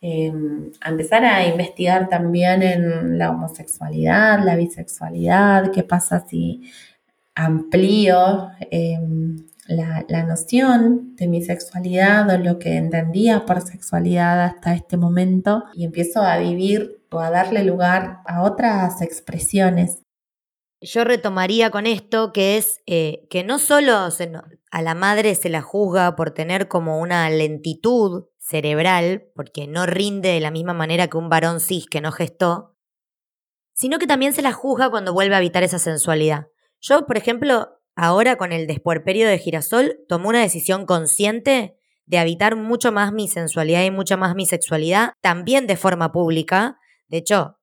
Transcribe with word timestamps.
em, 0.02 0.72
a 0.82 0.90
empezar 0.90 1.26
a 1.26 1.48
investigar 1.48 2.10
también 2.10 2.62
en 2.64 3.18
la 3.18 3.32
homosexualidad, 3.32 4.44
la 4.44 4.56
bisexualidad, 4.56 5.72
qué 5.72 5.84
pasa 5.84 6.26
si 6.28 6.62
amplío 7.36 8.52
em, 8.72 9.38
la, 9.68 10.06
la, 10.08 10.24
noción 10.24 11.16
de 11.16 11.28
mi 11.28 11.42
sexualidad 11.42 12.30
o 12.30 12.38
lo 12.38 12.60
que 12.60 12.78
entendía 12.78 13.46
por 13.46 13.62
sexualidad 13.62 14.44
hasta 14.44 14.74
este 14.74 14.98
momento 14.98 15.64
y 15.74 15.86
empiezo 15.86 16.22
a 16.22 16.38
vivir 16.38 17.02
o 17.12 17.20
a 17.20 17.30
darle 17.30 17.64
lugar 17.64 18.20
a 18.26 18.42
otras 18.44 19.02
expresiones 19.02 20.04
yo 20.84 21.06
retomaría 21.06 21.72
con 21.72 21.88
esto, 21.88 22.34
que 22.34 22.58
es 22.58 22.82
eh, 22.86 23.26
que 23.30 23.46
no 23.46 23.58
solo 23.58 24.10
a 24.72 24.82
la 24.82 24.96
madre 24.96 25.34
se 25.36 25.48
la 25.48 25.62
juzga 25.62 26.16
por 26.18 26.32
tener 26.32 26.68
como 26.68 27.00
una 27.00 27.30
lentitud 27.30 28.26
cerebral, 28.38 29.30
porque 29.34 29.66
no 29.66 29.86
rinde 29.86 30.30
de 30.30 30.42
la 30.42 30.52
misma 30.52 30.74
manera 30.74 31.08
que 31.08 31.18
un 31.18 31.30
varón 31.30 31.62
cis 31.62 31.88
que 31.88 32.02
no 32.02 32.12
gestó, 32.12 32.76
sino 33.74 33.98
que 33.98 34.08
también 34.08 34.34
se 34.34 34.42
la 34.42 34.52
juzga 34.52 34.90
cuando 34.90 35.14
vuelve 35.14 35.36
a 35.36 35.38
habitar 35.38 35.64
esa 35.64 35.80
sensualidad. 35.80 36.48
Yo, 36.82 37.08
por 37.08 37.16
ejemplo, 37.16 37.80
ahora 37.96 38.38
con 38.38 38.52
el 38.52 38.68
despuerperio 38.68 39.28
de 39.28 39.38
girasol, 39.38 40.00
tomé 40.08 40.28
una 40.28 40.42
decisión 40.42 40.86
consciente 40.86 41.78
de 42.06 42.18
habitar 42.18 42.56
mucho 42.56 42.92
más 42.92 43.14
mi 43.14 43.28
sensualidad 43.28 43.84
y 43.84 43.92
mucho 43.92 44.18
más 44.18 44.36
mi 44.36 44.46
sexualidad, 44.46 45.14
también 45.22 45.68
de 45.68 45.78
forma 45.78 46.12
pública. 46.12 46.78
De 47.08 47.18
hecho, 47.18 47.58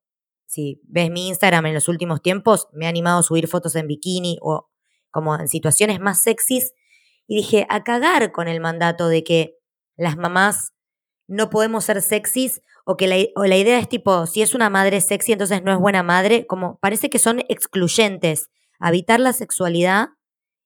si 0.46 0.80
ves 0.84 1.10
mi 1.10 1.28
Instagram 1.28 1.66
en 1.66 1.74
los 1.74 1.88
últimos 1.88 2.22
tiempos, 2.22 2.68
me 2.72 2.86
he 2.86 2.88
animado 2.88 3.20
a 3.20 3.22
subir 3.22 3.48
fotos 3.48 3.76
en 3.76 3.86
bikini 3.86 4.38
o 4.40 4.68
como 5.10 5.38
en 5.38 5.48
situaciones 5.48 6.00
más 6.00 6.22
sexys. 6.22 6.72
Y 7.26 7.36
dije, 7.36 7.66
a 7.68 7.84
cagar 7.84 8.32
con 8.32 8.48
el 8.48 8.60
mandato 8.60 9.08
de 9.08 9.22
que 9.22 9.56
las 9.96 10.16
mamás 10.16 10.72
no 11.28 11.50
podemos 11.50 11.84
ser 11.84 12.02
sexys 12.02 12.62
o 12.84 12.96
que 12.96 13.06
la, 13.06 13.16
o 13.36 13.44
la 13.44 13.56
idea 13.56 13.78
es 13.78 13.88
tipo, 13.88 14.26
si 14.26 14.42
es 14.42 14.54
una 14.54 14.70
madre 14.70 15.00
sexy, 15.00 15.32
entonces 15.32 15.62
no 15.62 15.72
es 15.72 15.78
buena 15.78 16.02
madre, 16.02 16.46
como 16.46 16.78
parece 16.80 17.10
que 17.10 17.18
son 17.20 17.40
excluyentes. 17.48 18.50
Habitar 18.80 19.20
la 19.20 19.32
sexualidad 19.32 20.08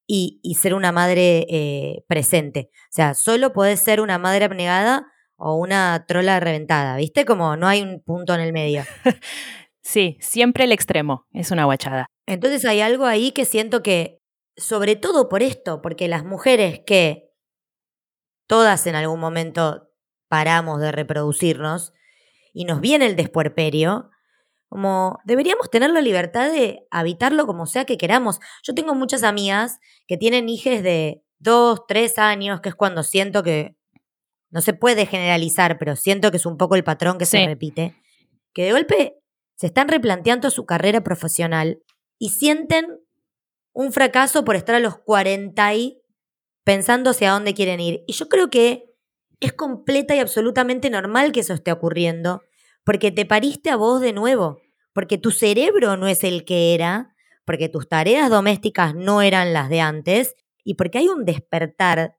y, 0.06 0.40
y 0.42 0.54
ser 0.54 0.74
una 0.74 0.92
madre 0.92 1.46
eh, 1.48 2.04
presente. 2.08 2.70
O 2.72 2.92
sea, 2.92 3.14
solo 3.14 3.52
podés 3.52 3.80
ser 3.80 4.00
una 4.00 4.18
madre 4.18 4.44
abnegada 4.44 5.06
o 5.36 5.56
una 5.56 6.04
trola 6.06 6.40
reventada, 6.40 6.96
¿viste? 6.96 7.24
Como 7.24 7.56
no 7.56 7.66
hay 7.66 7.82
un 7.82 8.02
punto 8.02 8.34
en 8.34 8.40
el 8.40 8.52
medio. 8.52 8.84
Sí, 9.86 10.16
siempre 10.18 10.64
el 10.64 10.72
extremo, 10.72 11.26
es 11.34 11.50
una 11.50 11.66
guachada. 11.66 12.06
Entonces 12.26 12.64
hay 12.64 12.80
algo 12.80 13.04
ahí 13.04 13.32
que 13.32 13.44
siento 13.44 13.82
que, 13.82 14.18
sobre 14.56 14.96
todo 14.96 15.28
por 15.28 15.42
esto, 15.42 15.82
porque 15.82 16.08
las 16.08 16.24
mujeres 16.24 16.80
que 16.86 17.30
todas 18.46 18.86
en 18.86 18.94
algún 18.94 19.20
momento 19.20 19.90
paramos 20.28 20.80
de 20.80 20.90
reproducirnos 20.90 21.92
y 22.54 22.64
nos 22.64 22.80
viene 22.80 23.04
el 23.04 23.14
despuerperio, 23.14 24.10
como 24.68 25.18
deberíamos 25.24 25.70
tener 25.70 25.90
la 25.90 26.00
libertad 26.00 26.50
de 26.50 26.86
habitarlo 26.90 27.46
como 27.46 27.66
sea 27.66 27.84
que 27.84 27.98
queramos. 27.98 28.40
Yo 28.62 28.74
tengo 28.74 28.94
muchas 28.94 29.22
amigas 29.22 29.78
que 30.06 30.16
tienen 30.16 30.48
hijes 30.48 30.82
de 30.82 31.22
dos, 31.38 31.82
tres 31.86 32.18
años, 32.18 32.60
que 32.60 32.70
es 32.70 32.74
cuando 32.74 33.02
siento 33.02 33.42
que 33.42 33.76
no 34.50 34.60
se 34.60 34.72
puede 34.72 35.06
generalizar, 35.06 35.78
pero 35.78 35.96
siento 35.96 36.30
que 36.30 36.36
es 36.38 36.46
un 36.46 36.56
poco 36.56 36.76
el 36.76 36.84
patrón 36.84 37.18
que 37.18 37.26
se 37.26 37.44
repite, 37.44 37.96
que 38.52 38.64
de 38.64 38.72
golpe 38.72 39.16
se 39.56 39.66
están 39.66 39.88
replanteando 39.88 40.50
su 40.50 40.64
carrera 40.64 41.02
profesional 41.02 41.82
y 42.18 42.30
sienten 42.30 43.00
un 43.72 43.92
fracaso 43.92 44.44
por 44.44 44.56
estar 44.56 44.74
a 44.74 44.80
los 44.80 44.98
40 44.98 45.74
y 45.74 46.00
pensando 46.64 47.10
hacia 47.10 47.32
dónde 47.32 47.54
quieren 47.54 47.80
ir. 47.80 48.04
Y 48.06 48.12
yo 48.12 48.28
creo 48.28 48.48
que 48.48 48.84
es 49.40 49.52
completa 49.52 50.14
y 50.14 50.20
absolutamente 50.20 50.90
normal 50.90 51.32
que 51.32 51.40
eso 51.40 51.52
esté 51.52 51.72
ocurriendo, 51.72 52.42
porque 52.84 53.10
te 53.10 53.26
pariste 53.26 53.70
a 53.70 53.76
vos 53.76 54.00
de 54.00 54.12
nuevo, 54.12 54.60
porque 54.92 55.18
tu 55.18 55.30
cerebro 55.30 55.96
no 55.96 56.06
es 56.06 56.24
el 56.24 56.44
que 56.44 56.74
era, 56.74 57.14
porque 57.44 57.68
tus 57.68 57.88
tareas 57.88 58.30
domésticas 58.30 58.94
no 58.94 59.22
eran 59.22 59.52
las 59.52 59.68
de 59.68 59.80
antes, 59.80 60.34
y 60.64 60.74
porque 60.74 60.98
hay 60.98 61.08
un 61.08 61.24
despertar 61.24 62.16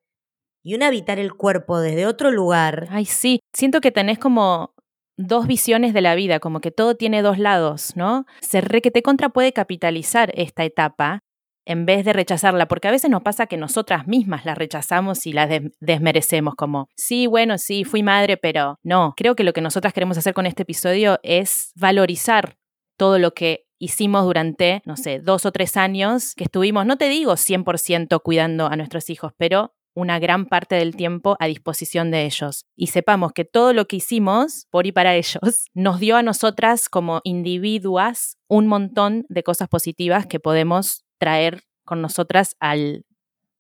y 0.64 0.76
un 0.76 0.84
habitar 0.84 1.20
el 1.20 1.34
cuerpo 1.34 1.80
desde 1.80 2.06
otro 2.06 2.32
lugar. 2.32 2.88
Ay, 2.90 3.06
sí, 3.06 3.40
siento 3.54 3.82
que 3.82 3.92
tenés 3.92 4.20
como 4.20 4.74
dos 5.18 5.48
visiones 5.48 5.94
de 5.94 6.02
la 6.02 6.16
vida, 6.16 6.40
como 6.40 6.60
que 6.60 6.72
todo 6.72 6.96
tiene 6.96 7.22
dos 7.22 7.40
lados, 7.40 7.96
¿no? 7.96 8.26
Se 8.42 8.62
re 8.62 8.82
que 8.82 8.92
te 8.92 9.02
contra 9.02 9.30
puede 9.30 9.54
capitalizar 9.54 10.32
esta 10.36 10.64
etapa 10.64 11.20
en 11.66 11.86
vez 11.86 12.06
de 12.06 12.14
rechazarla, 12.14 12.68
porque 12.68 12.88
a 12.88 12.92
veces 12.92 13.10
nos 13.10 13.24
pasa 13.24 13.48
que 13.48 13.58
nosotras 13.58 14.08
mismas 14.08 14.46
la 14.46 14.56
rechazamos 14.56 15.26
y 15.26 15.34
la 15.34 15.48
desmerecemos 15.80 16.56
como, 16.56 16.90
sí, 16.96 17.28
bueno, 17.28 17.58
sí, 17.58 17.84
fui 17.84 18.04
madre, 18.04 18.38
pero 18.38 18.80
no, 18.84 19.14
creo 19.18 19.36
que 19.36 19.44
lo 19.44 19.54
que 19.54 19.62
nosotras 19.62 19.94
queremos 19.94 20.18
hacer 20.18 20.34
con 20.34 20.46
este 20.46 20.64
episodio 20.64 21.20
es 21.24 21.72
valorizar 21.76 22.58
todo 22.98 23.20
lo 23.20 23.34
que 23.34 23.66
hicimos 23.80 24.24
durante, 24.24 24.82
no 24.86 24.96
sé, 24.96 25.20
dos 25.20 25.46
o 25.46 25.52
tres 25.52 25.76
años 25.78 26.34
que 26.36 26.46
estuvimos, 26.46 26.86
no 26.86 26.98
te 26.98 27.10
digo 27.10 27.34
100% 27.34 28.22
cuidando 28.22 28.68
a 28.68 28.76
nuestros 28.76 29.10
hijos, 29.10 29.34
pero 29.38 29.74
una 29.96 30.20
gran 30.20 30.46
parte 30.46 30.76
del 30.76 30.96
tiempo 30.96 31.38
a 31.40 31.48
disposición 31.48 32.12
de 32.12 32.26
ellos. 32.26 32.66
Y 32.76 32.88
sepamos 32.88 33.32
que 33.32 33.46
todo 33.46 33.74
lo 33.74 33.88
que 33.88 33.96
hicimos 33.96 34.68
por 34.70 34.86
y 34.86 34.92
para 34.92 35.16
ellos 35.16 35.40
nos 35.74 36.00
dio 36.00 36.18
a 36.18 36.24
nosotras 36.24 36.90
como 36.90 37.22
individuas 37.24 38.38
un 38.48 38.68
montón 38.68 39.26
de 39.30 39.44
cosas 39.44 39.70
positivas 39.70 40.28
que 40.28 40.40
podemos 40.40 41.05
traer 41.18 41.64
con 41.84 42.02
nosotras 42.02 42.56
al 42.60 43.06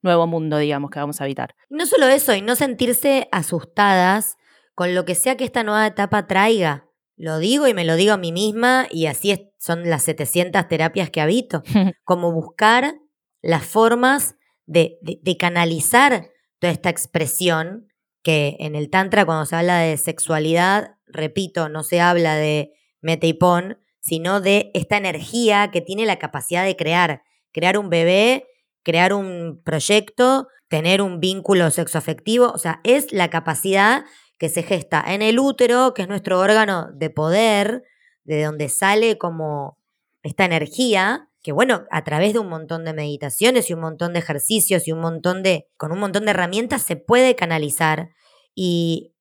nuevo 0.02 0.28
mundo, 0.28 0.58
digamos, 0.58 0.92
que 0.92 1.00
vamos 1.00 1.20
a 1.20 1.24
habitar. 1.24 1.56
No 1.70 1.86
solo 1.86 2.08
eso, 2.08 2.34
y 2.34 2.42
no 2.42 2.56
sentirse 2.56 3.28
asustadas 3.32 4.38
con 4.76 4.94
lo 4.94 5.06
que 5.06 5.16
sea 5.16 5.38
que 5.38 5.46
esta 5.46 5.64
nueva 5.64 5.88
etapa 5.88 6.28
traiga. 6.28 6.86
Lo 7.18 7.40
digo 7.40 7.68
y 7.68 7.74
me 7.74 7.86
lo 7.86 7.96
digo 7.96 8.14
a 8.14 8.18
mí 8.18 8.32
misma 8.32 8.88
y 8.92 9.06
así 9.06 9.52
son 9.58 9.90
las 9.90 10.04
700 10.04 10.68
terapias 10.68 11.10
que 11.10 11.22
habito. 11.22 11.64
como 12.04 12.32
buscar 12.32 12.96
las 13.42 13.64
formas 13.64 14.36
de, 14.66 15.00
canalizar 15.40 16.30
toda 16.60 16.74
esta 16.74 16.90
expresión 16.90 17.88
que 18.24 18.58
en 18.60 18.76
el 18.76 18.90
Tantra 18.90 19.26
cuando 19.26 19.46
se 19.46 19.56
habla 19.56 19.78
de 19.80 19.98
sexualidad, 19.98 20.98
repito, 21.06 21.70
no 21.70 21.84
se 21.84 22.02
habla 22.02 22.36
de 22.36 22.74
mete 23.02 23.28
y 23.28 23.34
pon, 23.34 23.78
sino 24.02 24.42
de 24.42 24.72
esta 24.74 24.98
energía 24.98 25.70
que 25.72 25.82
tiene 25.82 26.06
la 26.06 26.18
capacidad 26.18 26.66
de 26.66 26.76
crear, 26.76 27.24
crear 27.56 27.78
un 27.78 27.90
bebé, 27.90 28.50
crear 28.84 29.14
un 29.14 29.62
proyecto, 29.64 30.50
tener 30.68 31.02
un 31.02 31.22
vínculo 31.22 31.72
sexoafectivo, 31.72 32.52
o 32.52 32.58
sea, 32.58 32.82
es 32.84 33.14
la 33.14 33.30
capacidad 33.30 34.04
que 34.38 34.50
se 34.50 34.62
gesta 34.62 35.02
en 35.08 35.22
el 35.22 35.40
útero, 35.40 35.94
que 35.94 36.02
es 36.02 36.10
nuestro 36.10 36.38
órgano 36.38 36.90
de 36.94 37.10
poder, 37.10 37.84
de 38.26 38.44
donde 38.44 38.68
sale 38.68 39.18
como 39.18 39.80
esta 40.22 40.44
energía 40.44 41.30
que 41.42 41.54
bueno, 41.54 41.86
a 41.92 42.04
través 42.04 42.34
de 42.34 42.40
un 42.40 42.50
montón 42.50 42.84
de 42.86 42.94
meditaciones 42.94 43.70
y 43.70 43.74
un 43.74 43.80
montón 43.80 44.14
de 44.14 44.20
ejercicios 44.20 44.88
y 44.88 44.92
un 44.92 45.00
montón 45.00 45.44
de, 45.44 45.70
con 45.78 45.92
un 45.92 46.00
montón 46.00 46.26
de 46.26 46.32
herramientas 46.32 46.82
se 46.82 46.96
puede 46.96 47.36
canalizar. 47.36 48.10
Y 48.56 49.14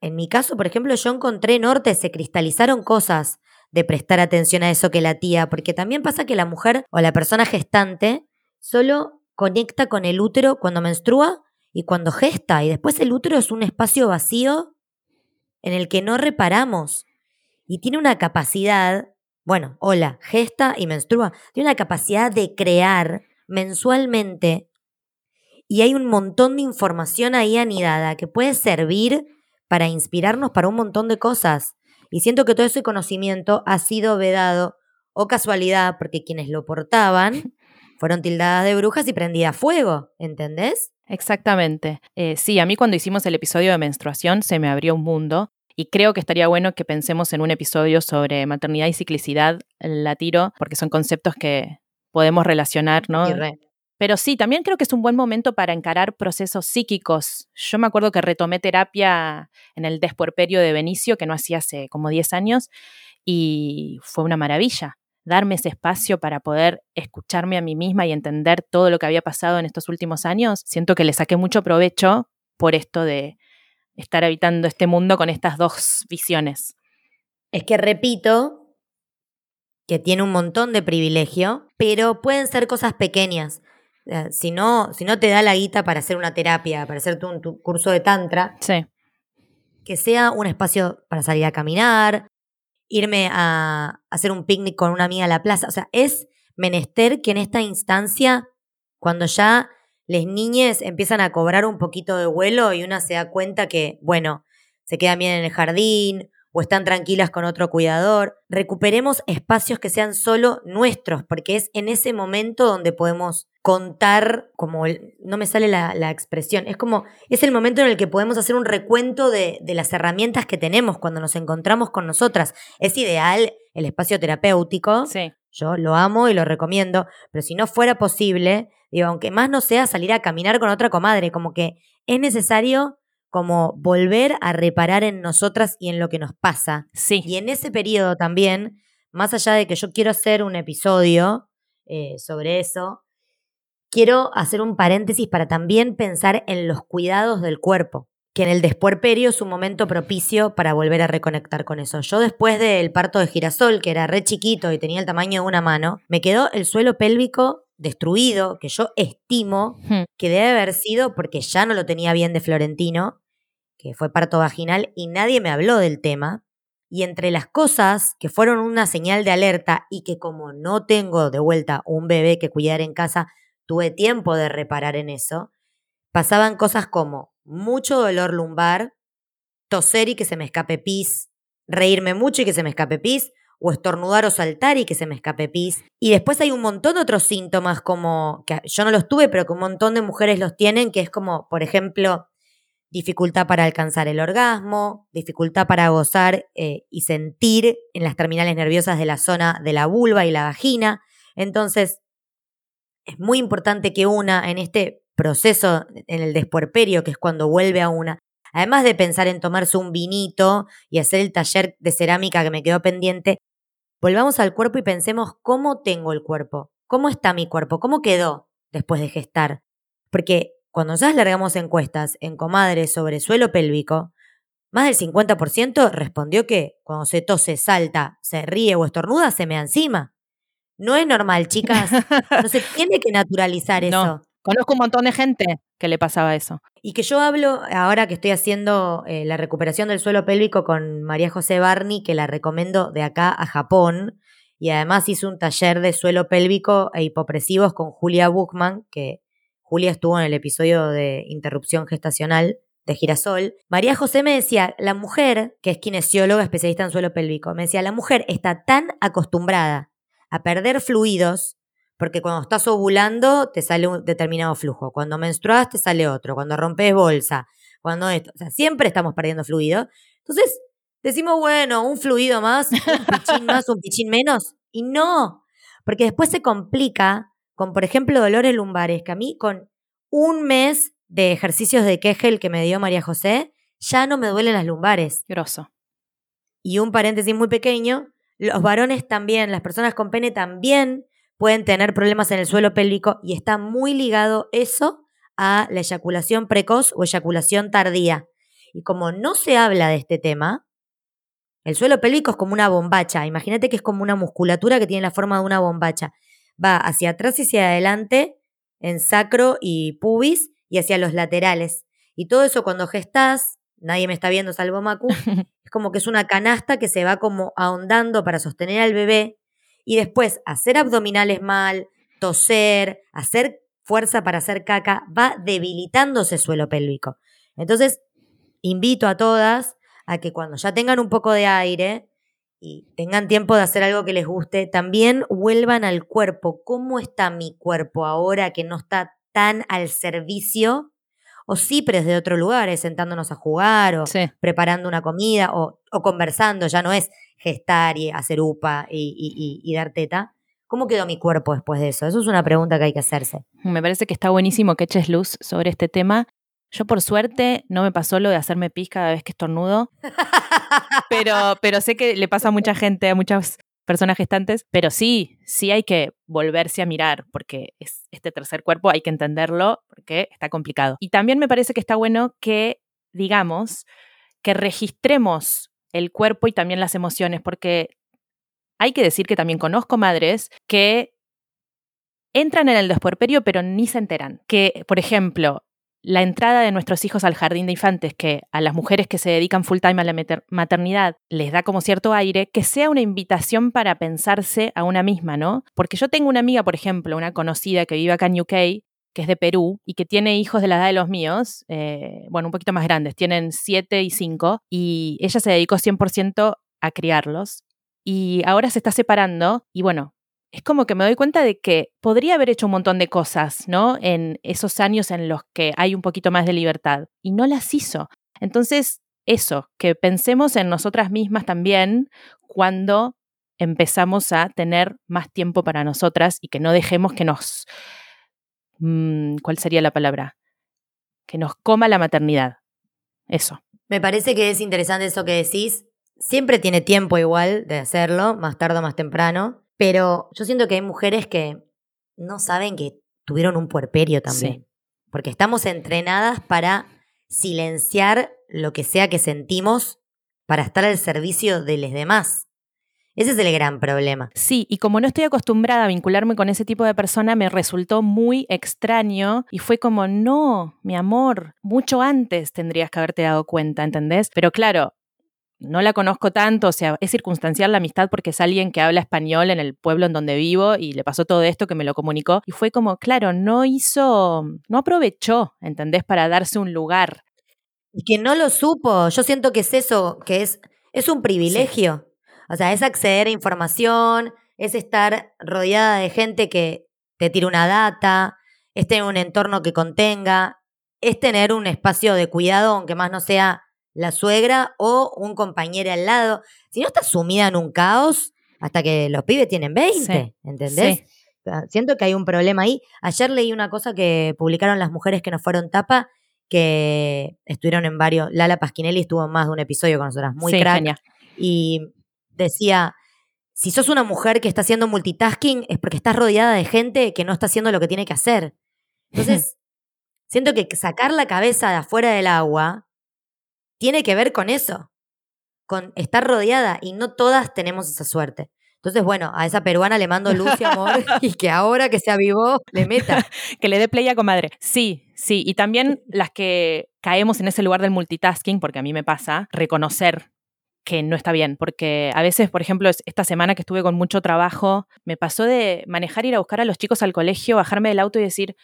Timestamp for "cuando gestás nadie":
312.64-314.06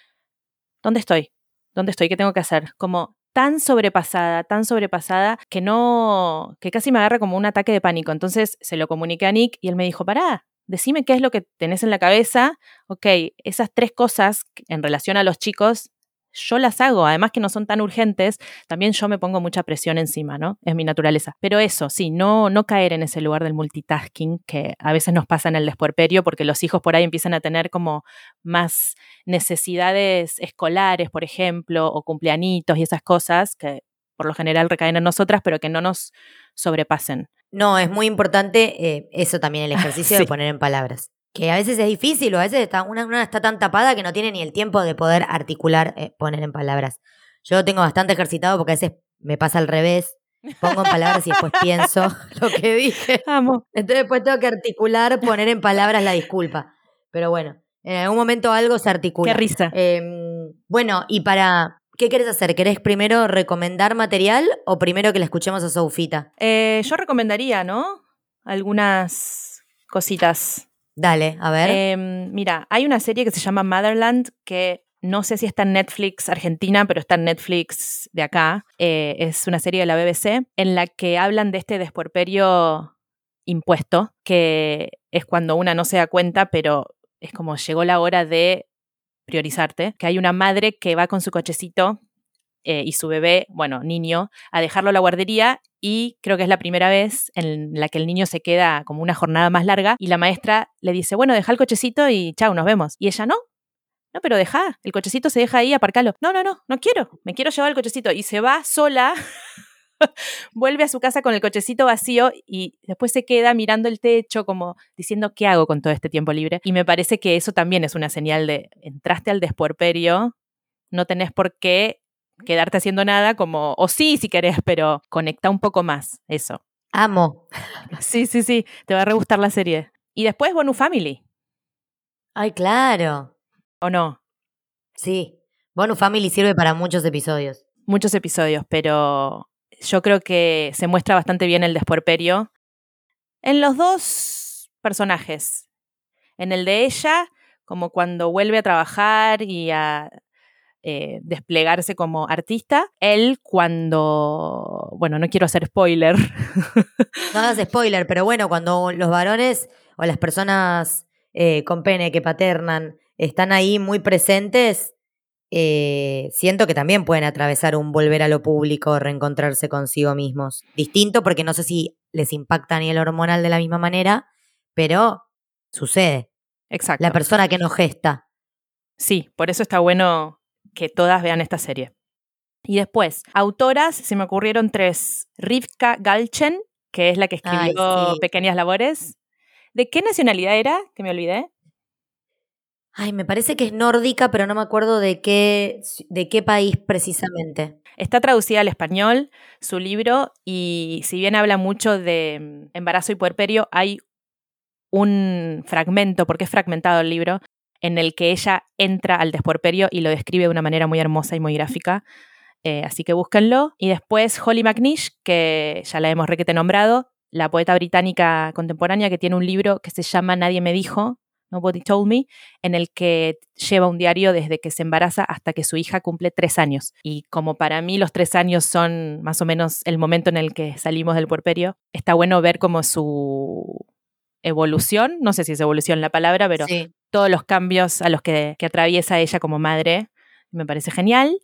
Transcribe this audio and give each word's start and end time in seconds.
¿dónde 0.82 1.00
estoy? 1.00 1.30
¿Dónde 1.74 1.90
estoy? 1.90 2.08
¿Qué 2.08 2.16
tengo 2.16 2.32
que 2.32 2.40
hacer? 2.40 2.74
Como 2.76 3.15
tan 3.37 3.61
sobrepasada, 3.61 4.45
tan 4.45 4.64
sobrepasada, 4.64 5.39
que 5.51 5.61
no, 5.61 6.57
que 6.59 6.70
casi 6.70 6.91
me 6.91 7.01
agarra 7.01 7.18
como 7.18 7.37
un 7.37 7.45
ataque 7.45 7.70
de 7.70 7.82
pánico. 7.82 8.11
Entonces 8.11 8.57
se 8.62 8.78
lo 8.78 8.89
comuniqué 8.89 9.26
a 9.26 9.32
Nick 9.32 9.59
y 9.61 9.68
él 9.68 9.76
me 9.76 9.84
dijo, 9.84 10.07
pará, 10.07 10.47
decime 10.66 11.05
qué 11.05 11.12
es 11.12 11.20
lo 11.20 11.30
que 11.30 11.43
tenés 11.59 11.82
en 11.82 11.91
la 11.91 11.99
cabeza. 11.99 12.59
Ok, 12.87 13.05
esas 13.45 13.70
tres 13.74 13.93
cosas 13.93 14.45
en 14.68 14.82
relación 14.82 15.18
a 15.18 15.22
los 15.22 15.39
chicos 15.39 15.91
yo 16.37 16.59
las 16.59 16.80
hago, 16.80 17.07
además 17.07 17.30
que 17.32 17.41
no 17.41 17.49
son 17.49 17.66
tan 17.66 17.80
urgentes, 17.80 18.39
también 18.68 18.93
yo 18.93 19.09
me 19.09 19.18
pongo 19.18 19.41
mucha 19.41 19.62
presión 19.62 19.99
encima, 19.99 20.39
¿no? 20.39 20.59
Es 20.64 20.74
mi 20.74 20.84
naturaleza. 20.84 21.37
Pero 21.41 21.59
eso, 21.59 21.91
sí, 21.91 22.11
no, 22.11 22.51
no 22.51 22.64
caer 22.64 22.93
en 22.93 23.03
ese 23.03 23.20
lugar 23.20 23.43
del 23.43 23.55
multitasking 23.55 24.41
que 24.47 24.74
a 24.78 24.93
veces 24.93 25.14
nos 25.14 25.26
pasa 25.26 25.49
en 25.49 25.57
el 25.57 25.66
despuerperio 25.66 26.22
porque 26.22 26.45
los 26.45 26.62
hijos 26.62 26.80
por 26.82 26.97
ahí 26.97 27.05
empiezan 27.05 27.34
a 27.34 27.41
tener 27.41 27.70
como 27.70 28.05
más 28.43 28.95
necesidades 29.24 30.39
escolares, 30.39 31.11
por 31.11 31.24
ejemplo, 31.24 31.87
o 31.87 32.03
cumpleanitos 32.03 32.78
y 32.78 32.82
esas 32.82 33.03
cosas 33.03 33.57
que 33.57 33.82
por 34.16 34.26
lo 34.26 34.34
general 34.34 34.70
recaen 34.70 34.97
en 34.97 35.05
nosotras, 35.05 35.41
pero 35.45 35.59
que 35.59 35.68
no 35.68 35.80
nos 35.80 36.12
sobrepasen. 36.55 37.28
No, 37.51 37.78
es 37.78 37.91
muy 37.91 38.07
importante 38.07 38.74
eh, 38.87 39.09
eso 39.12 39.41
también, 39.41 39.66
el 39.66 39.72
ejercicio 39.72 40.18
de 40.18 40.26
poner 40.26 40.49
en 40.49 40.59
palabras 40.59 41.11
que 41.37 41.51
a 41.51 41.57
veces 41.57 41.78
es 41.78 41.87
difícil 41.87 42.34
o 42.34 42.39
a 42.39 42.43
veces 42.43 42.61
está, 42.61 42.82
una, 42.82 43.22
está 43.22 43.41
tan 43.41 43.59
tapada 43.59 43.95
que 43.95 44.03
no 44.03 44.12
tiene 44.12 44.32
ni 44.32 44.43
el 44.43 44.53
tiempo 44.53 44.80
de 44.82 44.95
poder 44.95 45.24
articular, 45.28 45.95
eh, 45.97 46.14
poner 46.18 46.43
en 46.43 46.53
palabras. 46.53 47.01
Yo 47.45 47.64
tengo 47.64 47.80
bastante 47.80 48.14
ejercitado 48.14 48.57
porque 48.59 48.72
a 48.72 48.74
veces 48.74 48.93
me 49.20 49.37
pasa 49.37 49.59
al 49.59 49.68
revés. 49.68 50.16
Pongo 50.61 50.84
en 50.84 50.91
palabras 50.91 51.26
y 51.26 51.30
después 51.30 51.53
pienso 51.61 52.09
lo 52.41 52.49
que 52.49 52.74
dije. 52.74 53.22
Amo. 53.26 53.66
Entonces 53.72 54.05
después 54.05 54.22
tengo 54.22 54.39
que 54.39 54.47
articular, 54.47 55.20
poner 55.20 55.49
en 55.49 55.61
palabras 55.61 56.03
la 56.03 56.12
disculpa. 56.12 56.74
Pero 57.11 57.30
bueno, 57.30 57.62
en 57.82 57.97
algún 57.97 58.16
momento 58.16 58.53
algo 58.53 58.78
se 58.78 58.91
articula. 58.91 59.32
Qué 59.32 59.39
risa. 59.39 59.70
Em, 59.74 60.53
bueno, 60.68 61.05
y 61.09 61.20
para, 61.20 61.82
¿Qué 61.97 62.11
querés 62.11 62.28
hacer? 62.28 62.55
¿Querés 62.55 62.78
primero 62.78 63.26
recomendar 63.26 63.95
material 63.95 64.47
o 64.66 64.78
primero 64.78 65.12
que 65.12 65.18
la 65.18 65.24
escuchemos 65.24 65.62
a 65.64 65.70
Sofita? 65.70 66.32
Eh, 66.37 66.82
yo 66.84 66.97
recomendaría, 66.97 67.64
¿no? 67.64 68.03
Algunas 68.45 69.62
cositas. 69.89 70.68
Dale, 70.97 71.36
a 71.40 71.51
ver. 71.51 71.70
Em, 71.70 72.32
mira, 72.32 72.66
hay 72.70 72.86
una 72.86 73.01
serie 73.01 73.24
que 73.24 73.30
se 73.30 73.40
llama 73.40 73.62
Motherland 73.62 74.30
que 74.44 74.86
no 75.03 75.22
sé 75.22 75.36
si 75.36 75.44
está 75.47 75.62
en 75.62 75.74
Netflix 75.74 76.28
Argentina, 76.28 76.86
pero 76.86 77.01
está 77.01 77.16
en 77.16 77.24
Netflix 77.24 78.09
de 78.12 78.22
acá. 78.22 78.64
Eh, 78.78 79.14
es 79.18 79.47
una 79.47 79.59
serie 79.59 79.80
de 79.80 79.86
la 79.86 79.94
BBC 79.94 80.47
en 80.57 80.74
la 80.74 80.86
que 80.86 81.18
hablan 81.18 81.53
de 81.53 81.59
este 81.59 81.78
despuerperio 81.78 82.97
impuesto, 83.44 84.14
que 84.24 84.90
es 85.12 85.26
cuando 85.26 85.55
una 85.55 85.74
no 85.74 85.84
se 85.84 85.99
da 85.99 86.07
cuenta, 86.07 86.47
pero 86.47 86.86
es 87.20 87.32
como 87.32 87.57
llegó 87.57 87.84
la 87.84 88.01
hora 88.01 88.24
de 88.24 88.66
priorizarte, 89.26 89.94
que 89.99 90.07
hay 90.07 90.18
una 90.18 90.32
madre 90.32 90.78
que 90.78 90.94
va 90.97 91.09
con 91.09 91.20
su 91.20 91.30
cochecito 91.30 92.01
eh, 92.66 92.82
y 92.84 92.92
su 92.92 93.06
bebé, 93.06 93.46
bueno, 93.48 93.84
niño, 93.84 94.28
a 94.50 94.60
dejarlo 94.60 94.90
a 94.90 94.92
la 94.92 94.98
guardería 94.98 95.60
y 95.80 96.18
creo 96.20 96.36
que 96.36 96.42
es 96.42 96.48
la 96.48 96.58
primera 96.58 96.88
vez 96.88 97.30
en 97.36 97.70
la 97.74 97.88
que 97.88 97.98
el 97.98 98.06
niño 98.06 98.26
se 98.26 98.40
queda 98.40 98.82
como 98.84 99.02
una 99.02 99.14
jornada 99.14 99.50
más 99.50 99.64
larga 99.64 99.94
y 100.00 100.08
la 100.08 100.18
maestra 100.18 100.72
le 100.80 100.90
dice, 100.90 101.14
bueno, 101.14 101.32
deja 101.32 101.52
el 101.52 101.58
cochecito 101.58 102.08
y 102.08 102.34
chao, 102.34 102.54
nos 102.54 102.64
vemos. 102.64 102.96
Y 102.98 103.06
ella 103.06 103.24
no. 103.24 103.36
No, 104.12 104.20
pero 104.20 104.36
deja, 104.36 104.80
el 104.82 104.90
cochecito 104.90 105.30
se 105.30 105.38
deja 105.40 105.58
ahí, 105.58 105.74
aparcalo. 105.74 106.14
No, 106.20 106.32
no, 106.32 106.42
no, 106.42 106.58
no 106.66 106.78
quiero, 106.78 107.20
me 107.22 107.34
quiero 107.34 107.52
llevar 107.52 107.68
el 107.68 107.76
cochecito. 107.76 108.10
Y 108.10 108.24
se 108.24 108.40
va 108.40 108.64
sola, 108.64 109.14
vuelve 110.52 110.82
a 110.82 110.88
su 110.88 110.98
casa 110.98 111.22
con 111.22 111.34
el 111.34 111.40
cochecito 111.40 111.84
vacío 111.84 112.32
y 112.46 112.78
después 112.82 113.12
se 113.12 113.24
queda 113.24 113.54
mirando 113.54 113.88
el 113.88 114.00
techo 114.00 114.44
como 114.44 114.74
diciendo, 114.96 115.34
¿qué 115.36 115.46
hago 115.46 115.68
con 115.68 115.82
todo 115.82 115.92
este 115.92 116.08
tiempo 116.08 116.32
libre? 116.32 116.60
Y 116.64 116.72
me 116.72 116.84
parece 116.84 117.20
que 117.20 117.36
eso 117.36 117.52
también 117.52 117.84
es 117.84 117.94
una 117.94 118.08
señal 118.08 118.48
de, 118.48 118.70
entraste 118.80 119.30
al 119.30 119.38
desporperio, 119.38 120.34
no 120.90 121.04
tenés 121.04 121.30
por 121.32 121.56
qué 121.58 122.00
quedarte 122.45 122.78
haciendo 122.78 123.05
nada, 123.05 123.34
como, 123.34 123.74
o 123.78 123.89
sí, 123.89 124.16
si 124.16 124.28
querés, 124.28 124.59
pero 124.64 125.03
conecta 125.09 125.51
un 125.51 125.59
poco 125.59 125.82
más, 125.82 126.20
eso. 126.28 126.62
Amo. 126.93 127.47
Sí, 128.01 128.26
sí, 128.26 128.43
sí, 128.43 128.66
te 128.87 128.95
va 128.95 129.03
a 129.03 129.05
re 129.05 129.12
gustar 129.12 129.39
la 129.39 129.51
serie. 129.51 129.91
Y 130.14 130.24
después 130.24 130.53
Bonus 130.55 130.76
Family. 130.76 131.24
Ay, 132.34 132.53
claro. 132.53 133.37
¿O 133.80 133.91
no? 133.91 134.22
Sí. 134.95 135.39
Bonus 135.74 135.99
Family 135.99 136.30
sirve 136.30 136.55
para 136.55 136.74
muchos 136.74 137.05
episodios. 137.05 137.66
Muchos 137.87 138.14
episodios, 138.14 138.64
pero 138.68 139.49
yo 139.80 140.03
creo 140.03 140.20
que 140.20 140.72
se 140.74 140.87
muestra 140.87 141.14
bastante 141.14 141.47
bien 141.47 141.64
el 141.64 141.74
desporperio 141.74 142.51
en 143.43 143.61
los 143.61 143.76
dos 143.76 144.70
personajes. 144.80 145.68
En 146.39 146.53
el 146.53 146.64
de 146.64 146.84
ella, 146.84 147.28
como 147.64 147.91
cuando 147.91 148.30
vuelve 148.30 148.59
a 148.59 148.62
trabajar 148.62 149.43
y 149.43 149.70
a 149.70 150.11
eh, 150.89 151.18
desplegarse 151.24 151.97
como 151.97 152.28
artista. 152.28 152.93
Él 153.01 153.41
cuando, 153.43 154.91
bueno, 154.97 155.18
no 155.18 155.28
quiero 155.28 155.47
hacer 155.47 155.66
spoiler. 155.66 156.14
No 157.34 157.41
hagas 157.41 157.59
spoiler, 157.59 158.07
pero 158.07 158.24
bueno, 158.24 158.49
cuando 158.49 158.93
los 158.93 159.11
varones 159.11 159.68
o 159.99 160.05
las 160.05 160.16
personas 160.16 161.07
eh, 161.34 161.64
con 161.64 161.82
pene 161.82 162.12
que 162.12 162.22
paternan 162.22 162.99
están 163.18 163.51
ahí 163.51 163.80
muy 163.80 163.99
presentes, 163.99 164.95
eh, 165.51 166.28
siento 166.32 166.68
que 166.68 166.74
también 166.74 167.05
pueden 167.05 167.24
atravesar 167.24 167.74
un 167.74 167.91
volver 167.91 168.22
a 168.22 168.28
lo 168.28 168.43
público, 168.43 168.99
reencontrarse 169.01 169.68
consigo 169.68 170.14
mismos. 170.14 170.62
Distinto 170.76 171.24
porque 171.24 171.43
no 171.43 171.53
sé 171.53 171.64
si 171.64 171.99
les 172.12 172.32
impacta 172.32 172.78
ni 172.78 172.91
el 172.91 172.99
hormonal 172.99 173.43
de 173.43 173.49
la 173.49 173.59
misma 173.59 173.78
manera, 173.78 174.28
pero 174.72 175.24
sucede. 175.72 176.30
Exacto. 176.70 177.03
La 177.03 177.11
persona 177.11 177.49
que 177.49 177.59
no 177.59 177.70
gesta. 177.70 178.28
Sí, 178.97 179.30
por 179.37 179.51
eso 179.51 179.62
está 179.62 179.80
bueno 179.80 180.36
que 180.77 180.89
todas 180.89 181.22
vean 181.22 181.41
esta 181.41 181.59
serie. 181.59 181.93
Y 182.62 182.77
después, 182.77 183.22
autoras, 183.33 183.97
se 183.97 184.14
me 184.14 184.24
ocurrieron 184.24 184.70
tres. 184.70 185.29
Rivka 185.39 185.97
Galchen, 185.99 186.61
que 186.93 187.11
es 187.11 187.18
la 187.18 187.27
que 187.27 187.37
escribió 187.37 188.14
Pequeñas 188.20 188.55
Labores. 188.55 189.18
¿De 189.72 189.89
qué 189.91 190.03
nacionalidad 190.03 190.57
era? 190.57 190.79
Que 190.95 191.03
me 191.03 191.11
olvidé. 191.11 191.49
Ay, 192.93 193.12
me 193.12 193.24
parece 193.24 193.57
que 193.57 193.66
es 193.66 193.72
nórdica, 193.72 194.31
pero 194.31 194.47
no 194.47 194.55
me 194.55 194.62
acuerdo 194.62 195.01
de 195.01 195.20
qué, 195.20 195.81
de 196.09 196.29
qué 196.29 196.43
país 196.43 196.77
precisamente. 196.77 197.81
Está 197.97 198.20
traducida 198.20 198.61
al 198.61 198.68
español 198.68 199.31
su 199.61 199.79
libro 199.79 200.33
y 200.45 201.03
si 201.05 201.18
bien 201.18 201.35
habla 201.35 201.57
mucho 201.57 201.99
de 201.99 202.39
mm, 202.41 202.77
embarazo 202.77 203.12
y 203.12 203.16
puerperio, 203.16 203.68
hay 203.70 203.99
un 204.91 205.62
fragmento, 205.66 206.27
porque 206.27 206.45
es 206.45 206.51
fragmentado 206.51 207.01
el 207.01 207.11
libro, 207.11 207.41
en 207.81 207.99
el 207.99 208.14
que 208.14 208.31
ella 208.31 208.64
entra 208.79 209.16
al 209.16 209.33
desporperio 209.33 209.89
y 209.91 210.01
lo 210.01 210.11
describe 210.11 210.45
de 210.45 210.51
una 210.51 210.62
manera 210.62 210.87
muy 210.87 210.99
hermosa 210.99 211.37
y 211.37 211.41
muy 211.41 211.55
gráfica. 211.55 212.05
Eh, 212.64 212.83
así 212.85 213.05
que 213.05 213.12
búsquenlo. 213.12 213.74
Y 213.79 213.89
después 213.89 214.41
Holly 214.45 214.62
McNish, 214.62 215.11
que 215.22 215.83
ya 215.85 216.01
la 216.01 216.11
hemos 216.11 216.27
requete 216.27 216.55
nombrado, 216.55 217.09
la 217.31 217.51
poeta 217.51 217.74
británica 217.74 218.53
contemporánea 218.55 219.11
que 219.11 219.18
tiene 219.18 219.37
un 219.37 219.47
libro 219.47 219.81
que 219.81 219.91
se 219.91 220.03
llama 220.03 220.37
Nadie 220.37 220.61
me 220.61 220.72
dijo, 220.72 221.18
Nobody 221.51 221.81
Told 221.81 222.09
Me, 222.09 222.27
en 222.62 222.74
el 222.74 222.91
que 222.91 223.39
lleva 223.55 223.87
un 223.87 223.99
diario 223.99 224.33
desde 224.33 224.59
que 224.59 224.70
se 224.70 224.83
embaraza 224.83 225.24
hasta 225.24 225.53
que 225.53 225.64
su 225.64 225.77
hija 225.77 226.01
cumple 226.01 226.31
tres 226.31 226.59
años. 226.59 226.93
Y 227.03 227.22
como 227.31 227.55
para 227.55 227.81
mí 227.83 227.99
los 227.99 228.12
tres 228.12 228.35
años 228.35 228.64
son 228.64 229.22
más 229.22 229.41
o 229.41 229.45
menos 229.45 229.83
el 229.85 229.99
momento 229.99 230.31
en 230.31 230.37
el 230.37 230.55
que 230.55 230.77
salimos 230.79 231.14
del 231.14 231.29
puerperio, 231.29 231.77
está 231.93 232.14
bueno 232.14 232.41
ver 232.41 232.59
cómo 232.59 232.83
su 232.83 233.87
evolución, 234.47 235.18
no 235.20 235.32
sé 235.32 235.44
si 235.44 235.53
es 235.53 235.61
evolución 235.61 236.01
la 236.01 236.11
palabra, 236.11 236.49
pero 236.49 236.66
todos 237.11 237.28
los 237.28 237.42
cambios 237.42 238.01
a 238.01 238.09
los 238.09 238.22
que, 238.22 238.57
atraviesa 238.62 239.18
ella 239.18 239.40
como 239.40 239.59
madre, 239.59 240.09
me 240.53 240.64
parece 240.64 240.90
genial. 240.90 241.38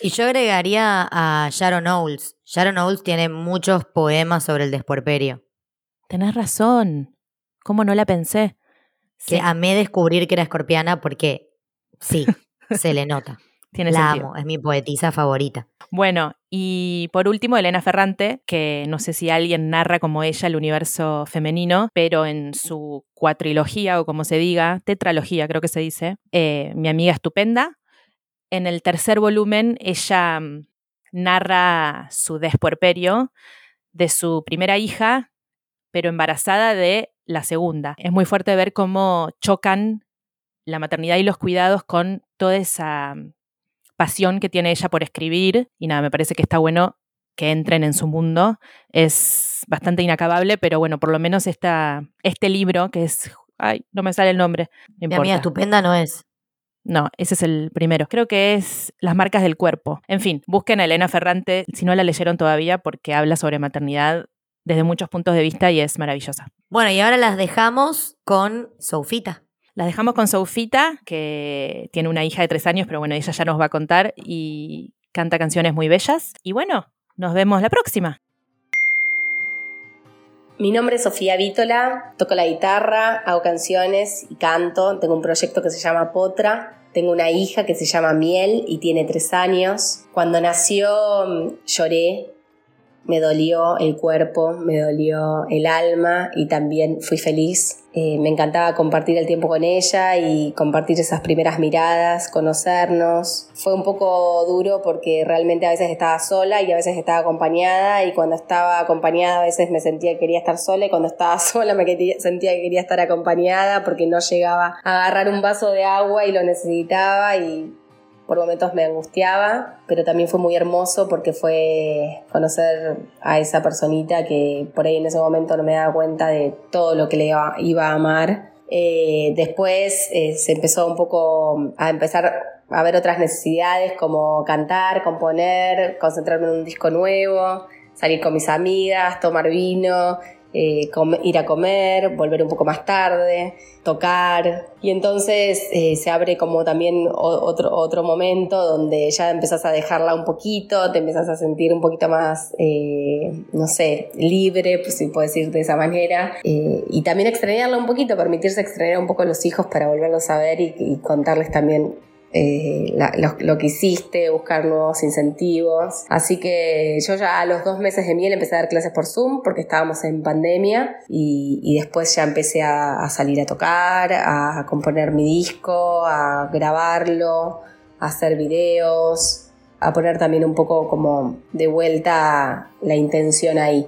Y 0.00 0.10
yo 0.10 0.24
agregaría 0.24 1.08
a 1.10 1.48
Sharon 1.50 1.86
Owls. 1.86 2.36
Sharon 2.44 2.76
Owls 2.78 3.02
tiene 3.02 3.28
muchos 3.28 3.84
poemas 3.84 4.44
sobre 4.44 4.64
el 4.64 4.70
desporperio. 4.70 5.42
Tenés 6.08 6.34
razón. 6.34 7.16
¿Cómo 7.62 7.84
no 7.84 7.94
la 7.94 8.04
pensé? 8.04 8.56
Que 9.26 9.40
amé 9.40 9.74
descubrir 9.74 10.28
que 10.28 10.34
era 10.34 10.42
escorpiana 10.42 11.00
porque 11.00 11.48
sí, 12.00 12.26
se 12.70 12.92
le 12.92 13.06
nota. 13.06 13.38
Tiene 13.74 13.90
la 13.90 14.10
sentido. 14.10 14.26
amo, 14.28 14.36
es 14.36 14.44
mi 14.44 14.56
poetisa 14.56 15.10
favorita. 15.10 15.66
Bueno, 15.90 16.36
y 16.48 17.08
por 17.12 17.26
último, 17.26 17.56
Elena 17.56 17.82
Ferrante, 17.82 18.40
que 18.46 18.84
no 18.88 19.00
sé 19.00 19.12
si 19.12 19.30
alguien 19.30 19.68
narra 19.68 19.98
como 19.98 20.22
ella 20.22 20.46
el 20.46 20.54
universo 20.54 21.24
femenino, 21.26 21.88
pero 21.92 22.24
en 22.24 22.54
su 22.54 23.04
cuatrilogía 23.14 24.00
o 24.00 24.06
como 24.06 24.22
se 24.22 24.38
diga, 24.38 24.80
tetralogía 24.84 25.48
creo 25.48 25.60
que 25.60 25.68
se 25.68 25.80
dice, 25.80 26.16
eh, 26.30 26.72
Mi 26.76 26.88
amiga 26.88 27.12
estupenda. 27.12 27.78
En 28.50 28.68
el 28.68 28.80
tercer 28.82 29.18
volumen 29.18 29.76
ella 29.80 30.38
mm, 30.38 30.66
narra 31.10 32.06
su 32.12 32.38
despuerperio 32.38 33.32
de 33.92 34.08
su 34.08 34.44
primera 34.46 34.78
hija, 34.78 35.32
pero 35.90 36.08
embarazada 36.08 36.74
de 36.74 37.12
la 37.24 37.42
segunda. 37.42 37.94
Es 37.98 38.12
muy 38.12 38.24
fuerte 38.24 38.54
ver 38.54 38.72
cómo 38.72 39.30
chocan 39.40 40.04
la 40.64 40.78
maternidad 40.78 41.16
y 41.16 41.24
los 41.24 41.38
cuidados 41.38 41.82
con 41.82 42.22
toda 42.36 42.56
esa 42.56 43.14
mm, 43.16 43.32
pasión 43.96 44.40
que 44.40 44.48
tiene 44.48 44.70
ella 44.70 44.88
por 44.88 45.02
escribir 45.02 45.68
y 45.78 45.86
nada, 45.86 46.02
me 46.02 46.10
parece 46.10 46.34
que 46.34 46.42
está 46.42 46.58
bueno 46.58 46.96
que 47.36 47.50
entren 47.50 47.84
en 47.84 47.94
su 47.94 48.06
mundo. 48.06 48.58
Es 48.90 49.62
bastante 49.66 50.02
inacabable, 50.02 50.58
pero 50.58 50.78
bueno, 50.78 50.98
por 50.98 51.10
lo 51.10 51.18
menos 51.18 51.46
esta, 51.46 52.04
este 52.22 52.48
libro 52.48 52.90
que 52.90 53.04
es... 53.04 53.30
Ay, 53.58 53.86
no 53.92 54.02
me 54.02 54.12
sale 54.12 54.30
el 54.30 54.36
nombre. 54.36 54.68
Mi 54.98 55.14
amiga 55.14 55.36
estupenda 55.36 55.80
no 55.80 55.94
es. 55.94 56.24
No, 56.82 57.08
ese 57.16 57.34
es 57.34 57.42
el 57.42 57.70
primero. 57.72 58.06
Creo 58.08 58.26
que 58.26 58.54
es 58.54 58.92
Las 58.98 59.16
marcas 59.16 59.42
del 59.42 59.56
cuerpo. 59.56 60.02
En 60.06 60.20
fin, 60.20 60.42
busquen 60.46 60.80
a 60.80 60.84
Elena 60.84 61.08
Ferrante 61.08 61.64
si 61.72 61.84
no 61.84 61.94
la 61.94 62.04
leyeron 62.04 62.36
todavía 62.36 62.78
porque 62.78 63.14
habla 63.14 63.36
sobre 63.36 63.58
maternidad 63.58 64.26
desde 64.64 64.82
muchos 64.82 65.08
puntos 65.08 65.34
de 65.34 65.42
vista 65.42 65.70
y 65.70 65.80
es 65.80 65.98
maravillosa. 65.98 66.48
Bueno, 66.68 66.90
y 66.90 67.00
ahora 67.00 67.16
las 67.16 67.36
dejamos 67.36 68.16
con 68.24 68.70
Sofita. 68.78 69.44
Las 69.74 69.88
dejamos 69.88 70.14
con 70.14 70.28
Sofita, 70.28 71.00
que 71.04 71.90
tiene 71.92 72.08
una 72.08 72.24
hija 72.24 72.42
de 72.42 72.48
tres 72.48 72.66
años, 72.68 72.86
pero 72.86 73.00
bueno, 73.00 73.16
ella 73.16 73.32
ya 73.32 73.44
nos 73.44 73.58
va 73.60 73.64
a 73.64 73.68
contar 73.68 74.14
y 74.16 74.94
canta 75.10 75.36
canciones 75.36 75.74
muy 75.74 75.88
bellas. 75.88 76.32
Y 76.44 76.52
bueno, 76.52 76.86
nos 77.16 77.34
vemos 77.34 77.60
la 77.60 77.70
próxima. 77.70 78.22
Mi 80.60 80.70
nombre 80.70 80.94
es 80.94 81.02
Sofía 81.02 81.36
Vítola, 81.36 82.14
toco 82.16 82.36
la 82.36 82.46
guitarra, 82.46 83.16
hago 83.16 83.42
canciones 83.42 84.26
y 84.30 84.36
canto. 84.36 85.00
Tengo 85.00 85.16
un 85.16 85.22
proyecto 85.22 85.60
que 85.60 85.70
se 85.70 85.80
llama 85.80 86.12
Potra. 86.12 86.80
Tengo 86.92 87.10
una 87.10 87.32
hija 87.32 87.66
que 87.66 87.74
se 87.74 87.84
llama 87.84 88.12
Miel 88.12 88.64
y 88.68 88.78
tiene 88.78 89.04
tres 89.04 89.34
años. 89.34 90.04
Cuando 90.12 90.40
nació 90.40 91.26
mm, 91.26 91.48
lloré 91.66 92.33
me 93.06 93.20
dolió 93.20 93.78
el 93.78 93.96
cuerpo, 93.96 94.52
me 94.52 94.80
dolió 94.80 95.46
el 95.50 95.66
alma 95.66 96.30
y 96.34 96.48
también 96.48 97.00
fui 97.00 97.18
feliz. 97.18 97.80
Eh, 97.96 98.18
me 98.18 98.28
encantaba 98.28 98.74
compartir 98.74 99.16
el 99.18 99.26
tiempo 99.26 99.46
con 99.46 99.62
ella 99.62 100.16
y 100.16 100.50
compartir 100.52 100.98
esas 100.98 101.20
primeras 101.20 101.60
miradas, 101.60 102.28
conocernos. 102.28 103.48
Fue 103.54 103.72
un 103.72 103.84
poco 103.84 104.44
duro 104.46 104.82
porque 104.82 105.22
realmente 105.24 105.66
a 105.66 105.70
veces 105.70 105.90
estaba 105.90 106.18
sola 106.18 106.60
y 106.62 106.72
a 106.72 106.76
veces 106.76 106.96
estaba 106.96 107.18
acompañada 107.18 108.04
y 108.04 108.12
cuando 108.12 108.34
estaba 108.34 108.80
acompañada 108.80 109.42
a 109.42 109.44
veces 109.44 109.70
me 109.70 109.78
sentía 109.78 110.14
que 110.14 110.18
quería 110.18 110.38
estar 110.38 110.58
sola 110.58 110.86
y 110.86 110.90
cuando 110.90 111.06
estaba 111.06 111.38
sola 111.38 111.74
me 111.74 111.84
sentía 112.18 112.52
que 112.54 112.62
quería 112.62 112.80
estar 112.80 112.98
acompañada 112.98 113.84
porque 113.84 114.08
no 114.08 114.18
llegaba 114.18 114.74
a 114.82 115.04
agarrar 115.04 115.32
un 115.32 115.40
vaso 115.40 115.70
de 115.70 115.84
agua 115.84 116.26
y 116.26 116.32
lo 116.32 116.42
necesitaba 116.42 117.36
y 117.36 117.74
por 118.26 118.38
momentos 118.38 118.72
me 118.74 118.84
angustiaba, 118.84 119.78
pero 119.86 120.04
también 120.04 120.28
fue 120.28 120.40
muy 120.40 120.56
hermoso 120.56 121.08
porque 121.08 121.32
fue 121.32 122.22
conocer 122.32 122.96
a 123.20 123.38
esa 123.38 123.62
personita 123.62 124.24
que 124.24 124.66
por 124.74 124.86
ahí 124.86 124.96
en 124.96 125.06
ese 125.06 125.18
momento 125.18 125.56
no 125.56 125.62
me 125.62 125.74
daba 125.74 125.92
cuenta 125.92 126.28
de 126.28 126.54
todo 126.70 126.94
lo 126.94 127.08
que 127.08 127.16
le 127.16 127.26
iba, 127.26 127.88
a 127.88 127.92
amar. 127.92 128.52
Eh, 128.70 129.34
después 129.36 130.08
eh, 130.12 130.36
se 130.36 130.52
empezó 130.52 130.86
un 130.86 130.96
poco 130.96 131.72
a 131.76 131.90
empezar 131.90 132.32
a 132.70 132.82
ver 132.82 132.96
otras 132.96 133.18
necesidades 133.18 133.92
como 133.92 134.42
cantar, 134.44 135.02
componer, 135.02 135.98
concentrarme 135.98 136.46
en 136.46 136.52
un 136.52 136.64
disco 136.64 136.90
nuevo, 136.90 137.66
salir 137.94 138.20
con 138.20 138.32
mis 138.32 138.48
amigas, 138.48 139.20
tomar 139.20 139.48
vino, 139.48 140.18
eh, 140.54 140.88
ir 141.24 141.36
a 141.36 141.44
comer, 141.44 142.16
volver 142.16 142.42
un 142.42 142.48
poco 142.48 142.64
más 142.64 142.86
tarde, 142.86 143.54
tocar. 143.82 144.68
Y 144.80 144.90
entonces 144.90 145.68
eh, 145.72 145.96
se 145.96 146.10
abre 146.10 146.36
como 146.36 146.64
también 146.64 147.08
otro, 147.12 147.74
otro 147.74 148.04
momento 148.04 148.64
donde 148.64 149.10
ya 149.10 149.30
empezás 149.30 149.64
a 149.64 149.72
dejarla 149.72 150.14
un 150.14 150.24
poquito, 150.24 150.92
te 150.92 151.00
empezás 151.00 151.28
a 151.28 151.36
sentir 151.36 151.72
un 151.72 151.80
poquito 151.80 152.08
más, 152.08 152.54
eh, 152.58 153.32
no 153.52 153.66
sé, 153.66 154.10
libre, 154.14 154.78
pues 154.78 154.96
si 154.96 155.08
puedo 155.08 155.26
decir 155.26 155.50
de 155.50 155.60
esa 155.60 155.76
manera. 155.76 156.36
y 156.44 157.02
también 157.02 157.28
extrañarla 157.28 157.76
un 157.76 157.86
poquito, 157.86 158.16
permitirse 158.16 158.60
extrañar 158.60 158.98
un 158.98 159.08
poco 159.08 159.22
a 159.22 159.26
los 159.26 159.44
hijos 159.44 159.66
para 159.66 159.88
volverlos 159.88 160.30
a 160.30 160.38
ver 160.38 160.60
y 160.60 160.98
contarles 161.02 161.50
también 161.50 161.96
eh, 162.36 162.96
lo, 163.38 163.58
que 163.58 163.66
hiciste, 163.66 164.28
buscar 164.28 164.64
nuevos 164.64 165.04
incentivos. 165.04 166.04
Así 166.08 166.40
que 166.40 166.98
yo 167.00 167.14
ya 167.14 167.40
a 167.40 167.46
los 167.46 167.64
dos 167.64 167.78
meses 167.78 168.08
de 168.08 168.14
miel 168.16 168.32
empecé 168.32 168.56
a 168.56 168.58
dar 168.58 168.68
clases 168.68 168.90
por 168.92 169.06
Zoom 169.06 169.42
porque 169.44 169.60
estábamos 169.60 170.02
en 170.02 170.22
pandemia 170.24 170.96
y, 171.08 171.76
después 171.78 172.14
ya 172.16 172.24
empecé 172.24 172.62
a, 172.62 173.08
salir 173.08 173.40
a 173.40 173.46
tocar, 173.46 174.12
a 174.12 174.66
componer 174.68 175.12
mi 175.12 175.24
disco, 175.24 176.04
a 176.04 176.50
grabarlo, 176.52 177.60
a 178.00 178.06
hacer 178.06 178.36
videos, 178.36 179.50
a 179.78 179.92
poner 179.92 180.18
también 180.18 180.44
un 180.44 180.56
poco 180.56 180.88
como 180.88 181.36
de 181.52 181.68
vuelta 181.68 182.70
la 182.82 182.96
intención 182.96 183.58
ahí. 183.58 183.86